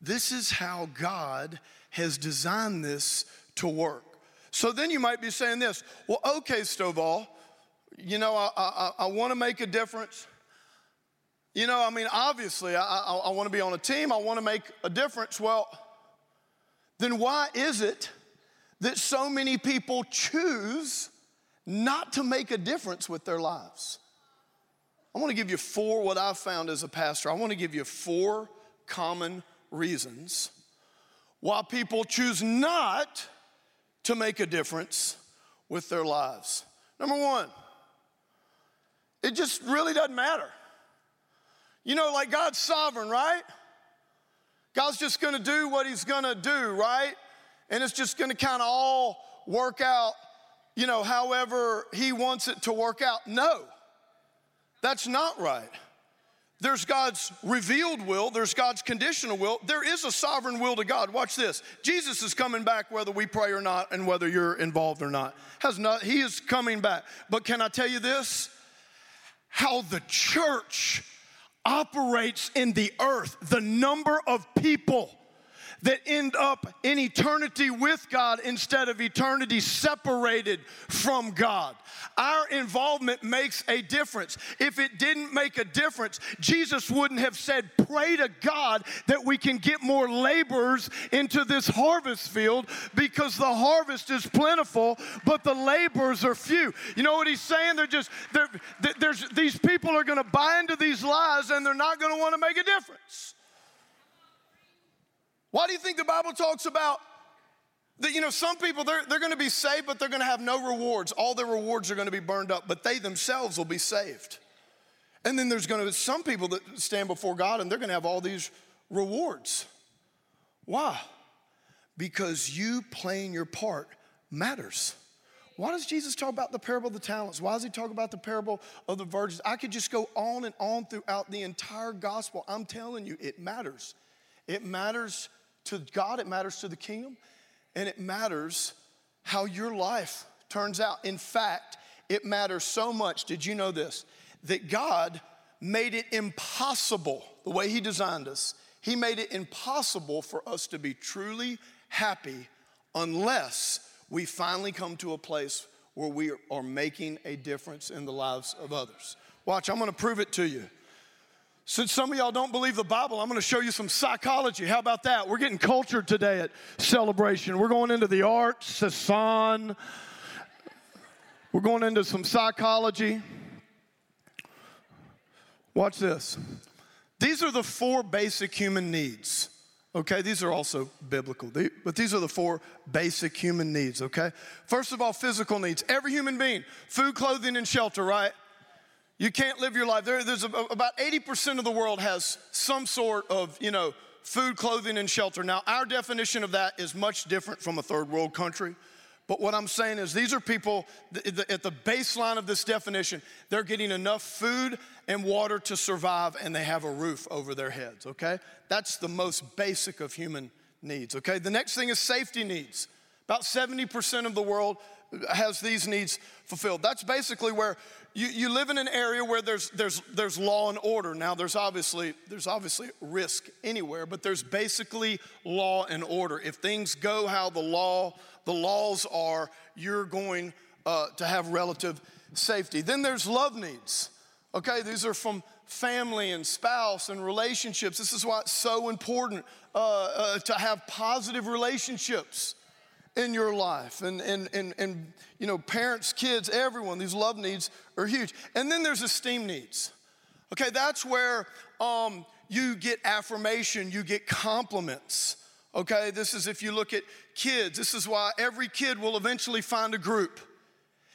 This 0.00 0.32
is 0.32 0.50
how 0.50 0.88
God 0.98 1.60
has 1.90 2.18
designed 2.18 2.84
this 2.84 3.24
to 3.56 3.68
work. 3.68 4.04
So 4.50 4.70
then 4.70 4.90
you 4.90 5.00
might 5.00 5.20
be 5.20 5.30
saying 5.30 5.58
this 5.58 5.82
well, 6.06 6.20
okay, 6.36 6.60
Stovall, 6.60 7.26
you 7.98 8.18
know, 8.18 8.34
I, 8.34 8.50
I, 8.56 8.90
I 9.00 9.06
want 9.06 9.30
to 9.30 9.36
make 9.36 9.60
a 9.60 9.66
difference. 9.66 10.26
You 11.54 11.68
know, 11.68 11.80
I 11.80 11.90
mean, 11.90 12.08
obviously, 12.12 12.74
I, 12.74 12.82
I, 12.82 13.14
I 13.26 13.30
want 13.30 13.46
to 13.46 13.52
be 13.52 13.60
on 13.60 13.72
a 13.72 13.78
team, 13.78 14.12
I 14.12 14.16
want 14.16 14.38
to 14.38 14.44
make 14.44 14.62
a 14.82 14.90
difference. 14.90 15.38
Well, 15.38 15.68
then 16.98 17.18
why 17.18 17.48
is 17.54 17.80
it 17.80 18.10
that 18.80 18.98
so 18.98 19.30
many 19.30 19.56
people 19.56 20.02
choose 20.04 21.10
not 21.64 22.12
to 22.14 22.24
make 22.24 22.50
a 22.50 22.58
difference 22.58 23.08
with 23.08 23.24
their 23.24 23.38
lives? 23.38 24.00
I 25.14 25.20
want 25.20 25.30
to 25.30 25.36
give 25.36 25.48
you 25.48 25.56
four, 25.56 26.02
what 26.02 26.18
I've 26.18 26.38
found 26.38 26.68
as 26.70 26.82
a 26.82 26.88
pastor, 26.88 27.30
I 27.30 27.34
want 27.34 27.50
to 27.52 27.56
give 27.56 27.72
you 27.72 27.84
four 27.84 28.50
common 28.88 29.44
reasons 29.70 30.50
why 31.38 31.62
people 31.68 32.04
choose 32.04 32.42
not 32.42 33.28
to 34.02 34.16
make 34.16 34.40
a 34.40 34.46
difference 34.46 35.16
with 35.68 35.88
their 35.88 36.04
lives. 36.04 36.64
Number 36.98 37.16
one, 37.16 37.48
it 39.22 39.32
just 39.32 39.62
really 39.62 39.94
doesn't 39.94 40.14
matter. 40.14 40.48
You 41.84 41.94
know, 41.94 42.12
like 42.12 42.30
God's 42.30 42.58
sovereign, 42.58 43.10
right? 43.10 43.42
God's 44.74 44.98
just 44.98 45.20
gonna 45.20 45.38
do 45.38 45.68
what 45.68 45.86
He's 45.86 46.04
gonna 46.04 46.34
do, 46.34 46.70
right? 46.70 47.14
And 47.70 47.82
it's 47.82 47.92
just 47.92 48.18
gonna 48.18 48.34
kind 48.34 48.60
of 48.60 48.68
all 48.68 49.18
work 49.46 49.80
out, 49.80 50.14
you 50.74 50.86
know, 50.86 51.02
however 51.02 51.86
He 51.92 52.12
wants 52.12 52.48
it 52.48 52.62
to 52.62 52.72
work 52.72 53.02
out. 53.02 53.26
No, 53.26 53.62
that's 54.82 55.06
not 55.06 55.38
right. 55.40 55.68
There's 56.60 56.86
God's 56.86 57.30
revealed 57.42 58.00
will, 58.06 58.30
there's 58.30 58.54
God's 58.54 58.80
conditional 58.80 59.36
will. 59.36 59.60
There 59.66 59.86
is 59.86 60.04
a 60.04 60.10
sovereign 60.10 60.60
will 60.60 60.76
to 60.76 60.84
God. 60.84 61.10
Watch 61.10 61.36
this. 61.36 61.62
Jesus 61.82 62.22
is 62.22 62.32
coming 62.32 62.62
back 62.62 62.90
whether 62.90 63.10
we 63.10 63.26
pray 63.26 63.52
or 63.52 63.60
not 63.60 63.92
and 63.92 64.06
whether 64.06 64.26
you're 64.26 64.54
involved 64.54 65.02
or 65.02 65.10
not. 65.10 65.36
Has 65.58 65.78
not 65.78 66.02
he 66.02 66.20
is 66.20 66.40
coming 66.40 66.80
back. 66.80 67.04
But 67.28 67.44
can 67.44 67.60
I 67.60 67.68
tell 67.68 67.86
you 67.86 67.98
this? 67.98 68.48
How 69.48 69.82
the 69.82 70.00
church 70.08 71.02
operates 71.66 72.50
in 72.54 72.72
the 72.72 72.92
earth, 73.00 73.36
the 73.42 73.60
number 73.60 74.20
of 74.26 74.46
people 74.54 75.10
that 75.82 76.00
end 76.06 76.36
up 76.36 76.66
in 76.82 76.98
eternity 76.98 77.70
with 77.70 78.06
God 78.10 78.40
instead 78.44 78.88
of 78.88 79.00
eternity 79.00 79.60
separated 79.60 80.60
from 80.88 81.30
God. 81.30 81.76
Our 82.16 82.48
involvement 82.48 83.22
makes 83.22 83.64
a 83.68 83.82
difference. 83.82 84.38
If 84.58 84.78
it 84.78 84.98
didn't 84.98 85.32
make 85.32 85.58
a 85.58 85.64
difference, 85.64 86.20
Jesus 86.40 86.90
wouldn't 86.90 87.20
have 87.20 87.36
said, 87.36 87.70
Pray 87.86 88.16
to 88.16 88.28
God 88.40 88.84
that 89.06 89.24
we 89.24 89.36
can 89.36 89.58
get 89.58 89.82
more 89.82 90.08
laborers 90.08 90.88
into 91.12 91.44
this 91.44 91.66
harvest 91.66 92.30
field 92.30 92.66
because 92.94 93.36
the 93.36 93.44
harvest 93.44 94.10
is 94.10 94.26
plentiful, 94.26 94.98
but 95.24 95.44
the 95.44 95.54
laborers 95.54 96.24
are 96.24 96.34
few. 96.34 96.72
You 96.96 97.02
know 97.02 97.14
what 97.14 97.26
he's 97.26 97.40
saying? 97.40 97.76
They're 97.76 97.86
just, 97.86 98.10
they're, 98.32 98.48
there's, 98.98 99.28
these 99.30 99.58
people 99.58 99.90
are 99.90 100.04
going 100.04 100.22
to 100.22 100.30
buy 100.30 100.60
into 100.60 100.76
these 100.76 101.02
lies 101.04 101.50
and 101.50 101.64
they're 101.64 101.74
not 101.74 102.00
going 102.00 102.14
to 102.14 102.20
want 102.20 102.34
to 102.34 102.38
make 102.38 102.56
a 102.56 102.64
difference. 102.64 103.34
Why 105.54 105.68
do 105.68 105.72
you 105.72 105.78
think 105.78 105.98
the 105.98 106.04
Bible 106.04 106.32
talks 106.32 106.66
about 106.66 106.98
that, 108.00 108.12
you 108.12 108.20
know, 108.20 108.30
some 108.30 108.56
people, 108.56 108.82
they're, 108.82 109.04
they're 109.08 109.20
going 109.20 109.30
to 109.30 109.38
be 109.38 109.48
saved, 109.48 109.86
but 109.86 110.00
they're 110.00 110.08
going 110.08 110.20
to 110.20 110.26
have 110.26 110.40
no 110.40 110.68
rewards. 110.68 111.12
All 111.12 111.32
their 111.32 111.46
rewards 111.46 111.92
are 111.92 111.94
going 111.94 112.08
to 112.08 112.10
be 112.10 112.18
burned 112.18 112.50
up, 112.50 112.66
but 112.66 112.82
they 112.82 112.98
themselves 112.98 113.56
will 113.56 113.64
be 113.64 113.78
saved. 113.78 114.40
And 115.24 115.38
then 115.38 115.48
there's 115.48 115.68
going 115.68 115.78
to 115.78 115.86
be 115.86 115.92
some 115.92 116.24
people 116.24 116.48
that 116.48 116.60
stand 116.74 117.06
before 117.06 117.36
God 117.36 117.60
and 117.60 117.70
they're 117.70 117.78
going 117.78 117.86
to 117.86 117.94
have 117.94 118.04
all 118.04 118.20
these 118.20 118.50
rewards. 118.90 119.66
Why? 120.64 121.00
Because 121.96 122.50
you 122.58 122.82
playing 122.90 123.32
your 123.32 123.44
part 123.44 123.86
matters. 124.32 124.96
Why 125.54 125.70
does 125.70 125.86
Jesus 125.86 126.16
talk 126.16 126.30
about 126.30 126.50
the 126.50 126.58
parable 126.58 126.88
of 126.88 126.94
the 126.94 126.98
talents? 126.98 127.40
Why 127.40 127.52
does 127.52 127.62
he 127.62 127.70
talk 127.70 127.92
about 127.92 128.10
the 128.10 128.18
parable 128.18 128.60
of 128.88 128.98
the 128.98 129.04
virgins? 129.04 129.40
I 129.44 129.54
could 129.54 129.70
just 129.70 129.92
go 129.92 130.08
on 130.16 130.46
and 130.46 130.54
on 130.58 130.86
throughout 130.86 131.30
the 131.30 131.42
entire 131.42 131.92
gospel. 131.92 132.44
I'm 132.48 132.64
telling 132.64 133.06
you, 133.06 133.16
it 133.20 133.38
matters. 133.38 133.94
It 134.48 134.64
matters 134.64 135.28
to 135.64 135.80
God, 135.92 136.20
it 136.20 136.26
matters 136.26 136.60
to 136.60 136.68
the 136.68 136.76
kingdom, 136.76 137.16
and 137.74 137.88
it 137.88 137.98
matters 137.98 138.74
how 139.22 139.44
your 139.44 139.74
life 139.74 140.24
turns 140.48 140.80
out. 140.80 141.04
In 141.04 141.18
fact, 141.18 141.78
it 142.08 142.24
matters 142.24 142.64
so 142.64 142.92
much. 142.92 143.24
Did 143.24 143.44
you 143.44 143.54
know 143.54 143.70
this? 143.70 144.04
That 144.44 144.68
God 144.68 145.20
made 145.60 145.94
it 145.94 146.06
impossible, 146.12 147.24
the 147.44 147.50
way 147.50 147.68
He 147.68 147.80
designed 147.80 148.28
us, 148.28 148.54
He 148.80 148.94
made 148.96 149.18
it 149.18 149.32
impossible 149.32 150.22
for 150.22 150.46
us 150.46 150.66
to 150.68 150.78
be 150.78 150.94
truly 150.94 151.58
happy 151.88 152.48
unless 152.94 153.80
we 154.10 154.24
finally 154.24 154.72
come 154.72 154.96
to 154.98 155.14
a 155.14 155.18
place 155.18 155.66
where 155.94 156.08
we 156.08 156.32
are 156.50 156.62
making 156.62 157.18
a 157.24 157.36
difference 157.36 157.90
in 157.90 158.04
the 158.04 158.12
lives 158.12 158.54
of 158.62 158.72
others. 158.72 159.16
Watch, 159.46 159.70
I'm 159.70 159.78
gonna 159.78 159.92
prove 159.92 160.20
it 160.20 160.32
to 160.32 160.46
you. 160.46 160.64
Since 161.66 161.92
some 161.92 162.12
of 162.12 162.18
y'all 162.18 162.30
don't 162.30 162.52
believe 162.52 162.76
the 162.76 162.84
Bible, 162.84 163.20
I'm 163.20 163.28
going 163.28 163.40
to 163.40 163.46
show 163.46 163.60
you 163.60 163.70
some 163.70 163.88
psychology. 163.88 164.66
How 164.66 164.78
about 164.78 165.04
that? 165.04 165.26
We're 165.26 165.38
getting 165.38 165.56
cultured 165.56 166.06
today 166.06 166.40
at 166.40 166.50
celebration. 166.76 167.58
We're 167.58 167.68
going 167.68 167.90
into 167.90 168.06
the 168.06 168.22
arts, 168.22 168.66
Cezanne. 168.66 169.74
We're 171.52 171.62
going 171.62 171.82
into 171.82 172.04
some 172.04 172.22
psychology. 172.22 173.22
Watch 175.72 175.98
this. 175.98 176.36
These 177.18 177.42
are 177.42 177.50
the 177.50 177.62
four 177.62 178.02
basic 178.02 178.54
human 178.54 178.90
needs. 178.90 179.48
Okay, 179.94 180.20
these 180.20 180.42
are 180.42 180.50
also 180.50 180.90
biblical, 181.08 181.50
but 181.84 181.94
these 181.94 182.12
are 182.12 182.18
the 182.18 182.28
four 182.28 182.60
basic 182.90 183.36
human 183.36 183.72
needs, 183.72 184.02
okay? 184.02 184.32
First 184.66 184.92
of 184.92 185.00
all, 185.00 185.12
physical 185.12 185.60
needs. 185.60 185.84
Every 185.88 186.10
human 186.10 186.36
being, 186.36 186.64
food, 186.88 187.14
clothing, 187.14 187.56
and 187.56 187.66
shelter, 187.66 188.04
right? 188.04 188.32
You 189.18 189.30
can't 189.30 189.60
live 189.60 189.76
your 189.76 189.86
life. 189.86 190.04
There, 190.04 190.24
there's 190.24 190.44
a, 190.44 190.48
about 190.48 190.96
80% 190.98 191.58
of 191.58 191.64
the 191.64 191.70
world 191.70 192.00
has 192.00 192.38
some 192.50 192.86
sort 192.86 193.26
of, 193.30 193.56
you 193.60 193.70
know, 193.70 193.94
food, 194.22 194.56
clothing, 194.56 194.98
and 194.98 195.08
shelter. 195.08 195.44
Now, 195.44 195.62
our 195.66 195.84
definition 195.84 196.42
of 196.42 196.52
that 196.52 196.72
is 196.78 196.94
much 196.94 197.24
different 197.24 197.60
from 197.60 197.78
a 197.78 197.82
third 197.82 198.10
world 198.10 198.34
country. 198.34 198.74
But 199.26 199.40
what 199.40 199.54
I'm 199.54 199.68
saying 199.68 199.98
is, 199.98 200.12
these 200.12 200.34
are 200.34 200.40
people 200.40 200.86
at 201.14 201.62
the 201.62 201.72
baseline 201.84 202.36
of 202.36 202.46
this 202.46 202.62
definition, 202.62 203.22
they're 203.48 203.62
getting 203.62 203.90
enough 203.90 204.22
food 204.22 204.78
and 205.08 205.24
water 205.24 205.58
to 205.60 205.76
survive 205.76 206.36
and 206.42 206.54
they 206.54 206.64
have 206.64 206.84
a 206.84 206.90
roof 206.90 207.26
over 207.30 207.54
their 207.54 207.70
heads, 207.70 208.04
okay? 208.04 208.38
That's 208.68 208.98
the 208.98 209.08
most 209.08 209.56
basic 209.56 210.00
of 210.00 210.12
human 210.12 210.50
needs, 210.82 211.16
okay? 211.16 211.38
The 211.38 211.50
next 211.50 211.74
thing 211.74 211.88
is 211.88 211.98
safety 211.98 212.44
needs. 212.44 212.88
About 213.26 213.42
70% 213.42 214.26
of 214.26 214.34
the 214.34 214.42
world 214.42 214.76
has 215.32 215.60
these 215.60 215.86
needs 215.86 216.18
fulfilled. 216.44 216.82
That's 216.82 217.02
basically 217.02 217.52
where 217.52 217.76
you, 218.14 218.28
you 218.28 218.48
live 218.48 218.70
in 218.70 218.78
an 218.78 218.88
area 218.88 219.24
where 219.24 219.42
there's, 219.42 219.70
there's, 219.70 220.02
there's 220.12 220.38
law 220.38 220.68
and 220.68 220.78
order. 220.82 221.14
Now, 221.14 221.34
there's 221.34 221.56
obviously, 221.56 222.14
there's 222.28 222.46
obviously 222.46 222.88
risk 223.00 223.48
anywhere, 223.62 224.06
but 224.06 224.22
there's 224.22 224.42
basically 224.42 225.18
law 225.44 225.84
and 225.84 226.04
order. 226.04 226.38
If 226.38 226.56
things 226.56 226.94
go 226.94 227.26
how 227.26 227.50
the 227.50 227.60
law, 227.60 228.14
the 228.44 228.52
laws 228.52 229.06
are, 229.12 229.50
you're 229.74 230.04
going 230.04 230.52
uh, 230.86 231.06
to 231.16 231.26
have 231.26 231.48
relative 231.48 232.00
safety. 232.34 232.82
Then 232.82 233.02
there's 233.02 233.26
love 233.26 233.56
needs. 233.56 234.10
Okay, 234.54 234.82
these 234.82 235.04
are 235.04 235.14
from 235.14 235.42
family 235.66 236.30
and 236.30 236.46
spouse 236.46 237.08
and 237.08 237.24
relationships. 237.24 237.98
This 237.98 238.12
is 238.12 238.24
why 238.24 238.40
it's 238.40 238.52
so 238.52 238.90
important 238.90 239.44
uh, 239.74 239.78
uh, 239.78 240.38
to 240.40 240.54
have 240.54 240.86
positive 240.86 241.48
relationships 241.48 242.54
in 243.16 243.34
your 243.34 243.54
life. 243.54 244.02
And, 244.02 244.20
and, 244.20 244.48
and, 244.52 244.74
and, 244.78 245.12
you 245.38 245.46
know, 245.46 245.58
parents, 245.58 246.12
kids, 246.12 246.48
everyone, 246.48 246.98
these 246.98 247.14
love 247.14 247.36
needs 247.36 247.70
are 247.96 248.06
huge. 248.06 248.34
And 248.54 248.70
then 248.70 248.82
there's 248.82 249.02
esteem 249.02 249.46
needs. 249.46 249.92
Okay, 250.52 250.70
that's 250.70 251.04
where 251.04 251.46
um, 251.80 252.24
you 252.48 252.76
get 252.76 253.00
affirmation, 253.04 253.90
you 253.90 254.02
get 254.02 254.26
compliments. 254.26 255.36
Okay, 255.74 256.10
this 256.12 256.34
is 256.34 256.46
if 256.46 256.62
you 256.62 256.72
look 256.72 256.92
at 256.92 257.02
kids, 257.34 257.76
this 257.76 257.94
is 257.94 258.06
why 258.06 258.30
every 258.38 258.68
kid 258.68 259.00
will 259.00 259.16
eventually 259.16 259.60
find 259.60 259.94
a 259.94 259.98
group. 259.98 260.38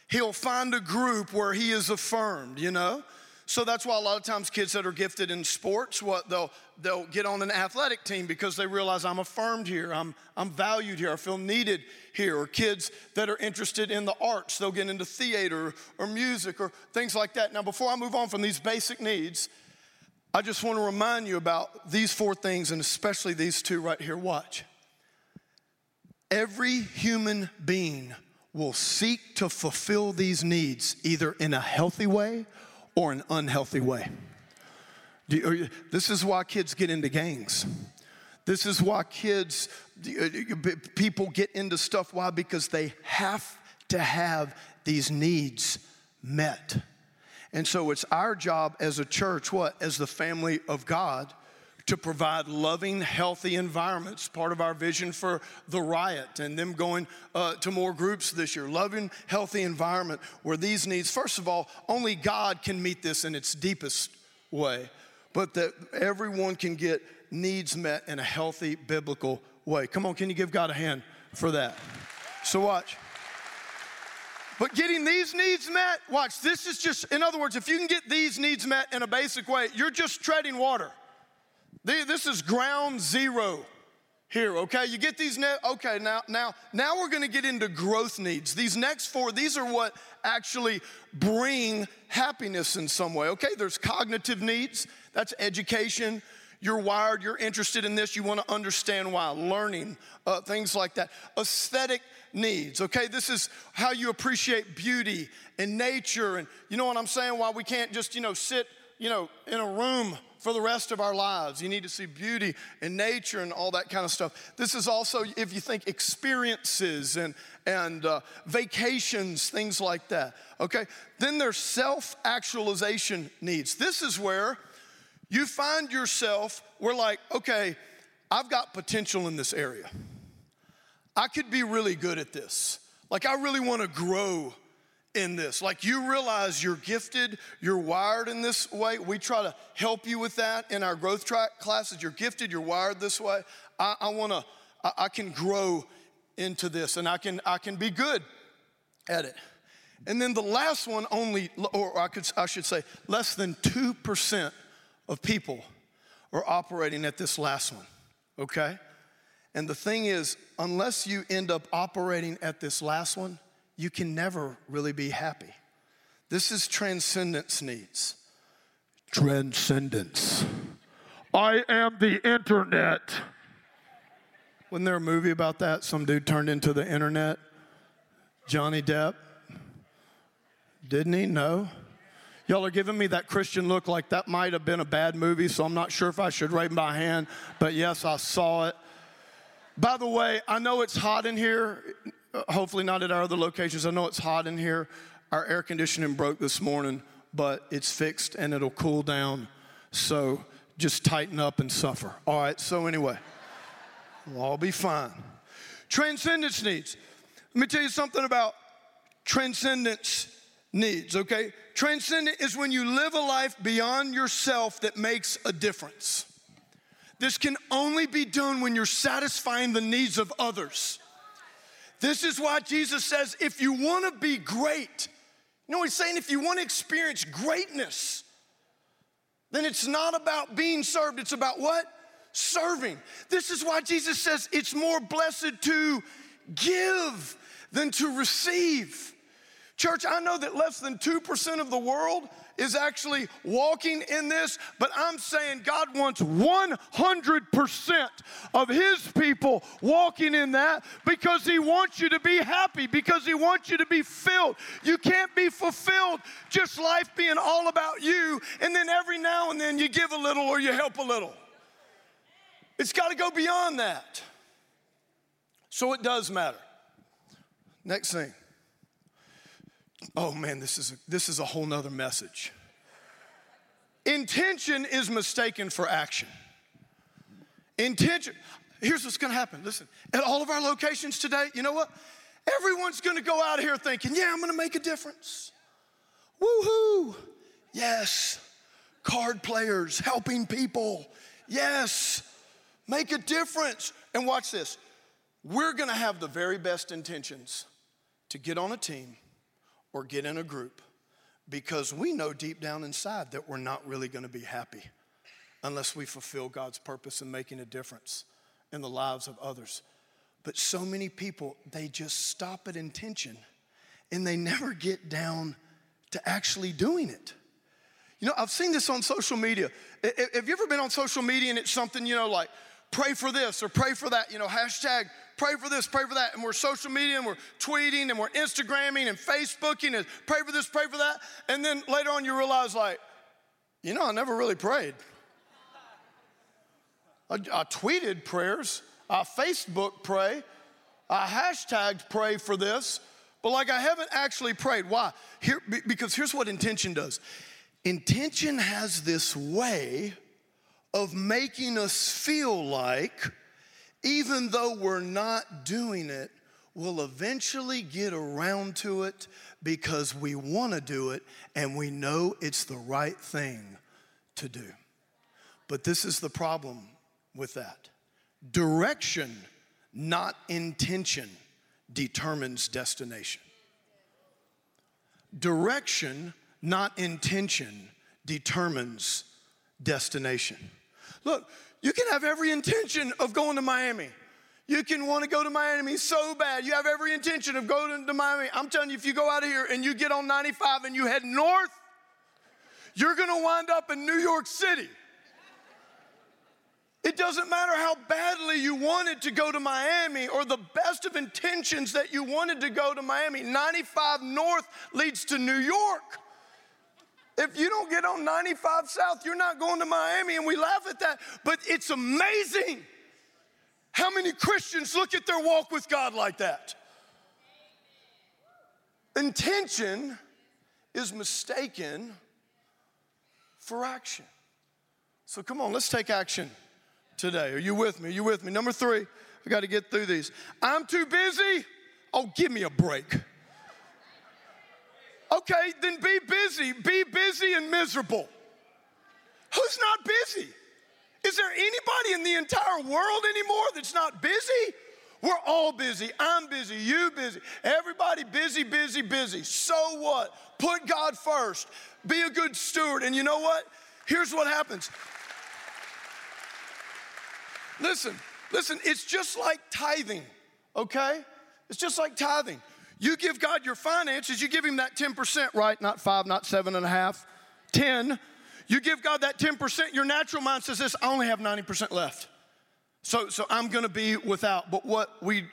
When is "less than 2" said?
153.08-154.52, 240.56-241.60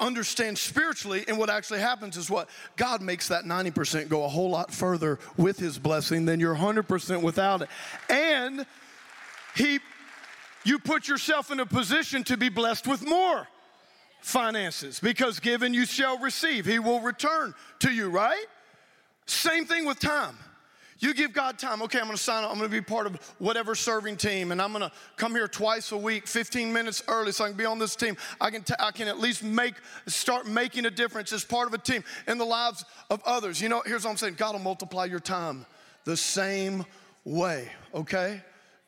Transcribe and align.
understand 0.00 0.58
spiritually 0.58 1.24
and 1.26 1.38
what 1.38 1.50
actually 1.50 1.80
happens 1.80 2.16
is 2.16 2.28
what 2.28 2.48
God 2.76 3.02
makes 3.02 3.28
that 3.28 3.44
90% 3.44 4.08
go 4.08 4.24
a 4.24 4.28
whole 4.28 4.50
lot 4.50 4.72
further 4.72 5.18
with 5.36 5.58
His 5.58 5.78
blessing 5.78 6.24
than 6.24 6.40
your 6.40 6.56
100% 6.56 7.22
without 7.22 7.62
it. 7.62 7.68
And 8.10 8.66
He, 9.54 9.78
you 10.64 10.80
put 10.80 11.06
yourself 11.06 11.52
in 11.52 11.60
a 11.60 11.66
position 11.66 12.24
to 12.24 12.36
be 12.36 12.48
blessed 12.48 12.88
with 12.88 13.06
more 13.06 13.46
finances 14.20 15.00
because 15.00 15.40
given 15.40 15.74
you 15.74 15.86
shall 15.86 16.18
receive. 16.18 16.66
He 16.66 16.78
will 16.78 17.00
return 17.00 17.54
to 17.80 17.90
you, 17.90 18.10
right? 18.10 18.44
Same 19.26 19.64
thing 19.64 19.84
with 19.84 19.98
time. 20.00 20.36
You 21.00 21.14
give 21.14 21.32
God 21.32 21.58
time. 21.58 21.80
Okay, 21.82 22.00
I'm 22.00 22.06
gonna 22.06 22.16
sign 22.16 22.42
up. 22.42 22.50
I'm 22.50 22.56
gonna 22.56 22.68
be 22.68 22.80
part 22.80 23.06
of 23.06 23.14
whatever 23.38 23.76
serving 23.76 24.16
team, 24.16 24.50
and 24.50 24.60
I'm 24.60 24.72
gonna 24.72 24.90
come 25.16 25.32
here 25.32 25.46
twice 25.46 25.92
a 25.92 25.96
week, 25.96 26.26
15 26.26 26.72
minutes 26.72 27.04
early, 27.06 27.30
so 27.30 27.44
I 27.44 27.48
can 27.48 27.56
be 27.56 27.64
on 27.64 27.78
this 27.78 27.94
team. 27.94 28.16
I 28.40 28.50
can, 28.50 28.62
t- 28.62 28.74
I 28.80 28.90
can 28.90 29.06
at 29.06 29.20
least 29.20 29.44
make, 29.44 29.74
start 30.06 30.46
making 30.48 30.86
a 30.86 30.90
difference 30.90 31.32
as 31.32 31.44
part 31.44 31.68
of 31.68 31.74
a 31.74 31.78
team 31.78 32.02
in 32.26 32.36
the 32.36 32.44
lives 32.44 32.84
of 33.10 33.22
others. 33.24 33.60
You 33.60 33.68
know, 33.68 33.82
here's 33.86 34.04
what 34.04 34.10
I'm 34.10 34.16
saying 34.16 34.34
God 34.34 34.54
will 34.54 34.60
multiply 34.60 35.04
your 35.04 35.20
time 35.20 35.66
the 36.04 36.16
same 36.16 36.84
way, 37.24 37.70
okay? 37.94 38.42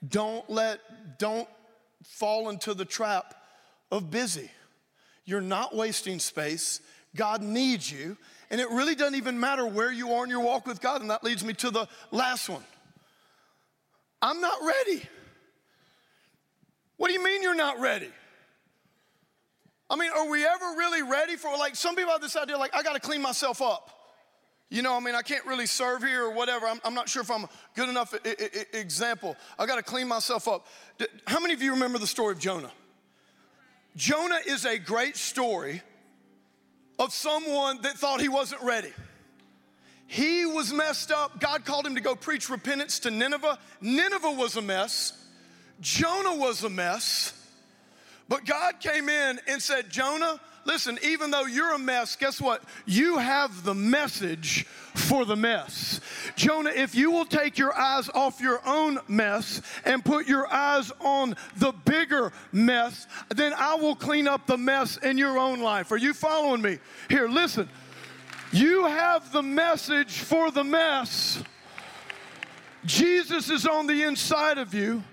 Don't 0.09 0.49
let, 0.51 0.81
don't 1.19 1.49
fall 2.03 2.49
into 2.49 2.75
the 2.75 2.85
trap 2.85 3.35
of 3.93 4.11
busy. 4.11 4.51
You're 5.31 5.41
not 5.41 5.77
wasting 5.77 6.19
space. 6.19 6.81
God 7.15 7.41
needs 7.41 7.91
you. 7.91 8.17
And 8.51 8.61
it 8.61 8.69
really 8.71 8.97
doesn't 8.97 9.15
even 9.15 9.39
matter 9.39 9.65
where 9.65 9.93
you 9.93 10.13
are 10.15 10.25
in 10.25 10.31
your 10.31 10.41
walk 10.41 10.67
with 10.67 10.81
God. 10.81 11.03
And 11.03 11.11
that 11.11 11.23
leads 11.23 11.45
me 11.45 11.53
to 11.55 11.71
the 11.71 11.87
last 12.11 12.49
one 12.49 12.65
I'm 14.21 14.41
not 14.41 14.59
ready. 14.61 15.03
What 16.97 17.07
do 17.07 17.15
you 17.15 17.23
mean 17.23 17.45
you're 17.45 17.55
not 17.55 17.79
ready? 17.79 18.11
I 19.89 19.95
mean, 19.95 20.11
are 20.15 20.29
we 20.29 20.45
ever 20.45 20.65
really 20.77 21.03
ready 21.03 21.37
for, 21.37 21.57
like, 21.57 21.77
some 21.77 21.95
people 21.95 22.11
have 22.13 22.21
this 22.21 22.37
idea, 22.37 22.59
like, 22.59 22.75
I 22.75 22.83
gotta 22.83 23.01
clean 23.01 23.23
myself 23.23 23.63
up. 23.63 23.91
You 24.69 24.83
know, 24.83 24.97
I 24.97 25.01
mean, 25.01 25.15
I 25.15 25.23
can't 25.23 25.45
really 25.47 25.67
serve 25.67 26.03
here 26.03 26.25
or 26.25 26.31
whatever. 26.31 26.67
I'm, 26.67 26.81
I'm 26.85 26.95
not 26.95 27.09
sure 27.09 27.23
if 27.23 27.31
I'm 27.31 27.45
a 27.45 27.49
good 27.75 27.89
enough 27.89 28.15
I- 28.15 28.37
I- 28.39 28.77
example. 28.77 29.37
I 29.59 29.67
gotta 29.67 29.83
clean 29.83 30.09
myself 30.09 30.49
up. 30.49 30.67
How 31.27 31.41
many 31.41 31.55
of 31.55 31.63
you 31.63 31.73
remember 31.73 31.99
the 31.99 32.07
story 32.07 32.33
of 32.33 32.41
Jonah? 32.41 32.71
Jonah 33.97 34.41
is 34.47 34.65
a 34.65 34.79
great 34.79 35.17
story 35.17 35.83
of 36.99 37.13
someone 37.13 37.81
that 37.83 37.95
thought 37.95 38.21
he 38.21 38.29
wasn't 38.29 38.63
ready. 38.63 38.93
He 40.07 40.45
was 40.45 40.73
messed 40.73 41.11
up. 41.13 41.41
God 41.41 41.65
called 41.65 41.87
him 41.87 41.95
to 41.95 42.01
go 42.01 42.15
preach 42.15 42.51
repentance 42.51 42.99
to 43.01 43.11
Nineveh. 43.11 43.59
Nineveh 43.81 44.33
was 44.33 44.57
a 44.57 44.63
mess. 44.63 45.13
Jonah 45.81 46.35
was 46.35 46.65
a 46.65 46.69
mess. 46.69 47.33
But 48.29 48.45
God 48.45 48.81
came 48.81 49.09
in 49.09 49.41
and 49.49 49.63
said, 49.63 49.91
Jonah, 49.91 50.41
listen, 50.65 50.99
even 51.03 51.31
though 51.31 51.47
you're 51.47 51.75
a 51.75 51.79
mess, 51.79 52.17
guess 52.17 52.41
what? 52.41 52.63
You 52.87 53.19
have 53.19 53.65
the 53.65 53.75
message 53.75 54.67
for 54.95 55.25
the 55.25 55.37
mess. 55.37 56.01
Jonah, 56.37 56.71
if 56.71 56.95
you 56.95 57.11
will 57.11 57.25
take 57.25 57.59
your 57.59 57.77
eyes 57.77 58.09
off 58.15 58.41
your 58.41 58.61
own 58.67 58.99
mess 59.09 59.63
and 59.85 60.05
put 60.05 60.27
your 60.27 60.47
eyes 60.53 60.93
on 61.01 61.37
the 61.57 61.73
bigger 61.85 62.33
mess, 62.53 63.07
then 63.29 63.53
I 63.57 63.75
will 63.75 63.95
clean 63.95 64.29
up 64.29 64.47
the 64.47 64.59
mess 64.59 64.97
in 64.99 65.19
your 65.19 65.39
own 65.39 65.61
life. 65.61 65.93
Are 65.93 65.97
you 65.97 66.15
following 66.15 66.63
me? 66.63 66.79
Here, 67.09 67.29
listen. 67.29 67.69
You 68.53 68.87
have 68.87 69.33
the 69.33 69.43
message 69.43 70.19
for 70.19 70.51
the 70.51 70.65
mess. 70.65 71.43
Jesus 72.85 73.51
is 73.51 73.67
on 73.67 73.87
the 73.87 74.03
inside 74.03 74.59
of 74.59 74.75
you. 74.75 75.05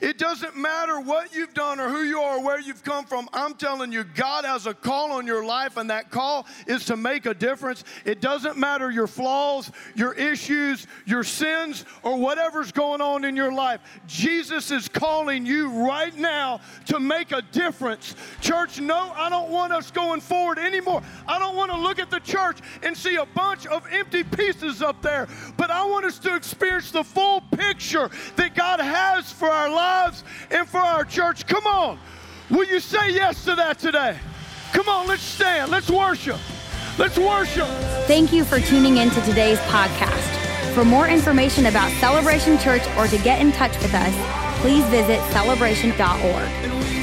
It 0.00 0.18
doesn't 0.18 0.56
matter 0.56 1.00
what 1.00 1.34
you've 1.34 1.54
done 1.54 1.80
or 1.80 1.88
who 1.88 2.02
you 2.02 2.20
are 2.20 2.38
or 2.38 2.44
where 2.44 2.60
you've 2.60 2.82
come 2.82 3.04
from. 3.04 3.28
I'm 3.32 3.54
telling 3.54 3.92
you, 3.92 4.04
God 4.04 4.44
has 4.44 4.66
a 4.66 4.74
call 4.74 5.12
on 5.12 5.26
your 5.26 5.44
life, 5.44 5.76
and 5.76 5.90
that 5.90 6.10
call 6.10 6.46
is 6.66 6.84
to 6.86 6.96
make 6.96 7.26
a 7.26 7.34
difference. 7.34 7.84
It 8.04 8.20
doesn't 8.20 8.56
matter 8.56 8.90
your 8.90 9.06
flaws, 9.06 9.70
your 9.94 10.14
issues, 10.14 10.86
your 11.06 11.24
sins, 11.24 11.84
or 12.02 12.16
whatever's 12.16 12.72
going 12.72 13.00
on 13.00 13.24
in 13.24 13.36
your 13.36 13.52
life. 13.52 13.80
Jesus 14.06 14.70
is 14.70 14.88
calling 14.88 15.46
you 15.46 15.68
right 15.70 16.16
now 16.16 16.60
to 16.86 17.00
make 17.00 17.32
a 17.32 17.42
difference. 17.52 18.14
Church, 18.40 18.80
no, 18.80 19.12
I 19.14 19.28
don't 19.28 19.50
want 19.50 19.72
us 19.72 19.90
going 19.90 20.20
forward 20.20 20.58
anymore. 20.58 21.02
I 21.26 21.38
don't 21.38 21.56
want 21.56 21.70
to 21.70 21.76
look 21.76 21.98
at 21.98 22.10
the 22.10 22.20
church 22.20 22.58
and 22.82 22.96
see 22.96 23.16
a 23.16 23.26
bunch 23.26 23.66
of 23.66 23.86
empty 23.90 24.24
pieces 24.24 24.82
up 24.82 25.02
there, 25.02 25.28
but 25.56 25.70
I 25.70 25.84
want 25.84 26.04
us 26.04 26.18
to 26.20 26.34
experience 26.34 26.90
the 26.90 27.04
full 27.04 27.40
picture 27.56 28.10
that 28.36 28.54
God 28.54 28.80
has 28.80 29.30
for 29.32 29.48
our 29.48 29.70
lives 29.84 30.24
and 30.50 30.68
for 30.68 30.80
our 30.80 31.04
church. 31.04 31.46
Come 31.46 31.66
on. 31.66 31.98
Will 32.50 32.64
you 32.64 32.80
say 32.80 33.10
yes 33.10 33.44
to 33.44 33.54
that 33.56 33.78
today? 33.78 34.16
Come 34.72 34.88
on, 34.88 35.06
let's 35.06 35.22
stand. 35.22 35.70
Let's 35.70 35.90
worship. 35.90 36.40
Let's 36.98 37.18
worship. 37.18 37.68
Thank 38.06 38.32
you 38.32 38.44
for 38.44 38.60
tuning 38.60 38.98
in 38.98 39.10
to 39.10 39.20
today's 39.22 39.58
podcast. 39.60 40.30
For 40.74 40.84
more 40.84 41.08
information 41.08 41.66
about 41.66 41.90
Celebration 42.00 42.58
Church 42.58 42.82
or 42.96 43.06
to 43.06 43.18
get 43.18 43.40
in 43.40 43.52
touch 43.52 43.76
with 43.78 43.94
us, 43.94 44.14
please 44.60 44.84
visit 44.86 45.20
celebration.org. 45.32 46.93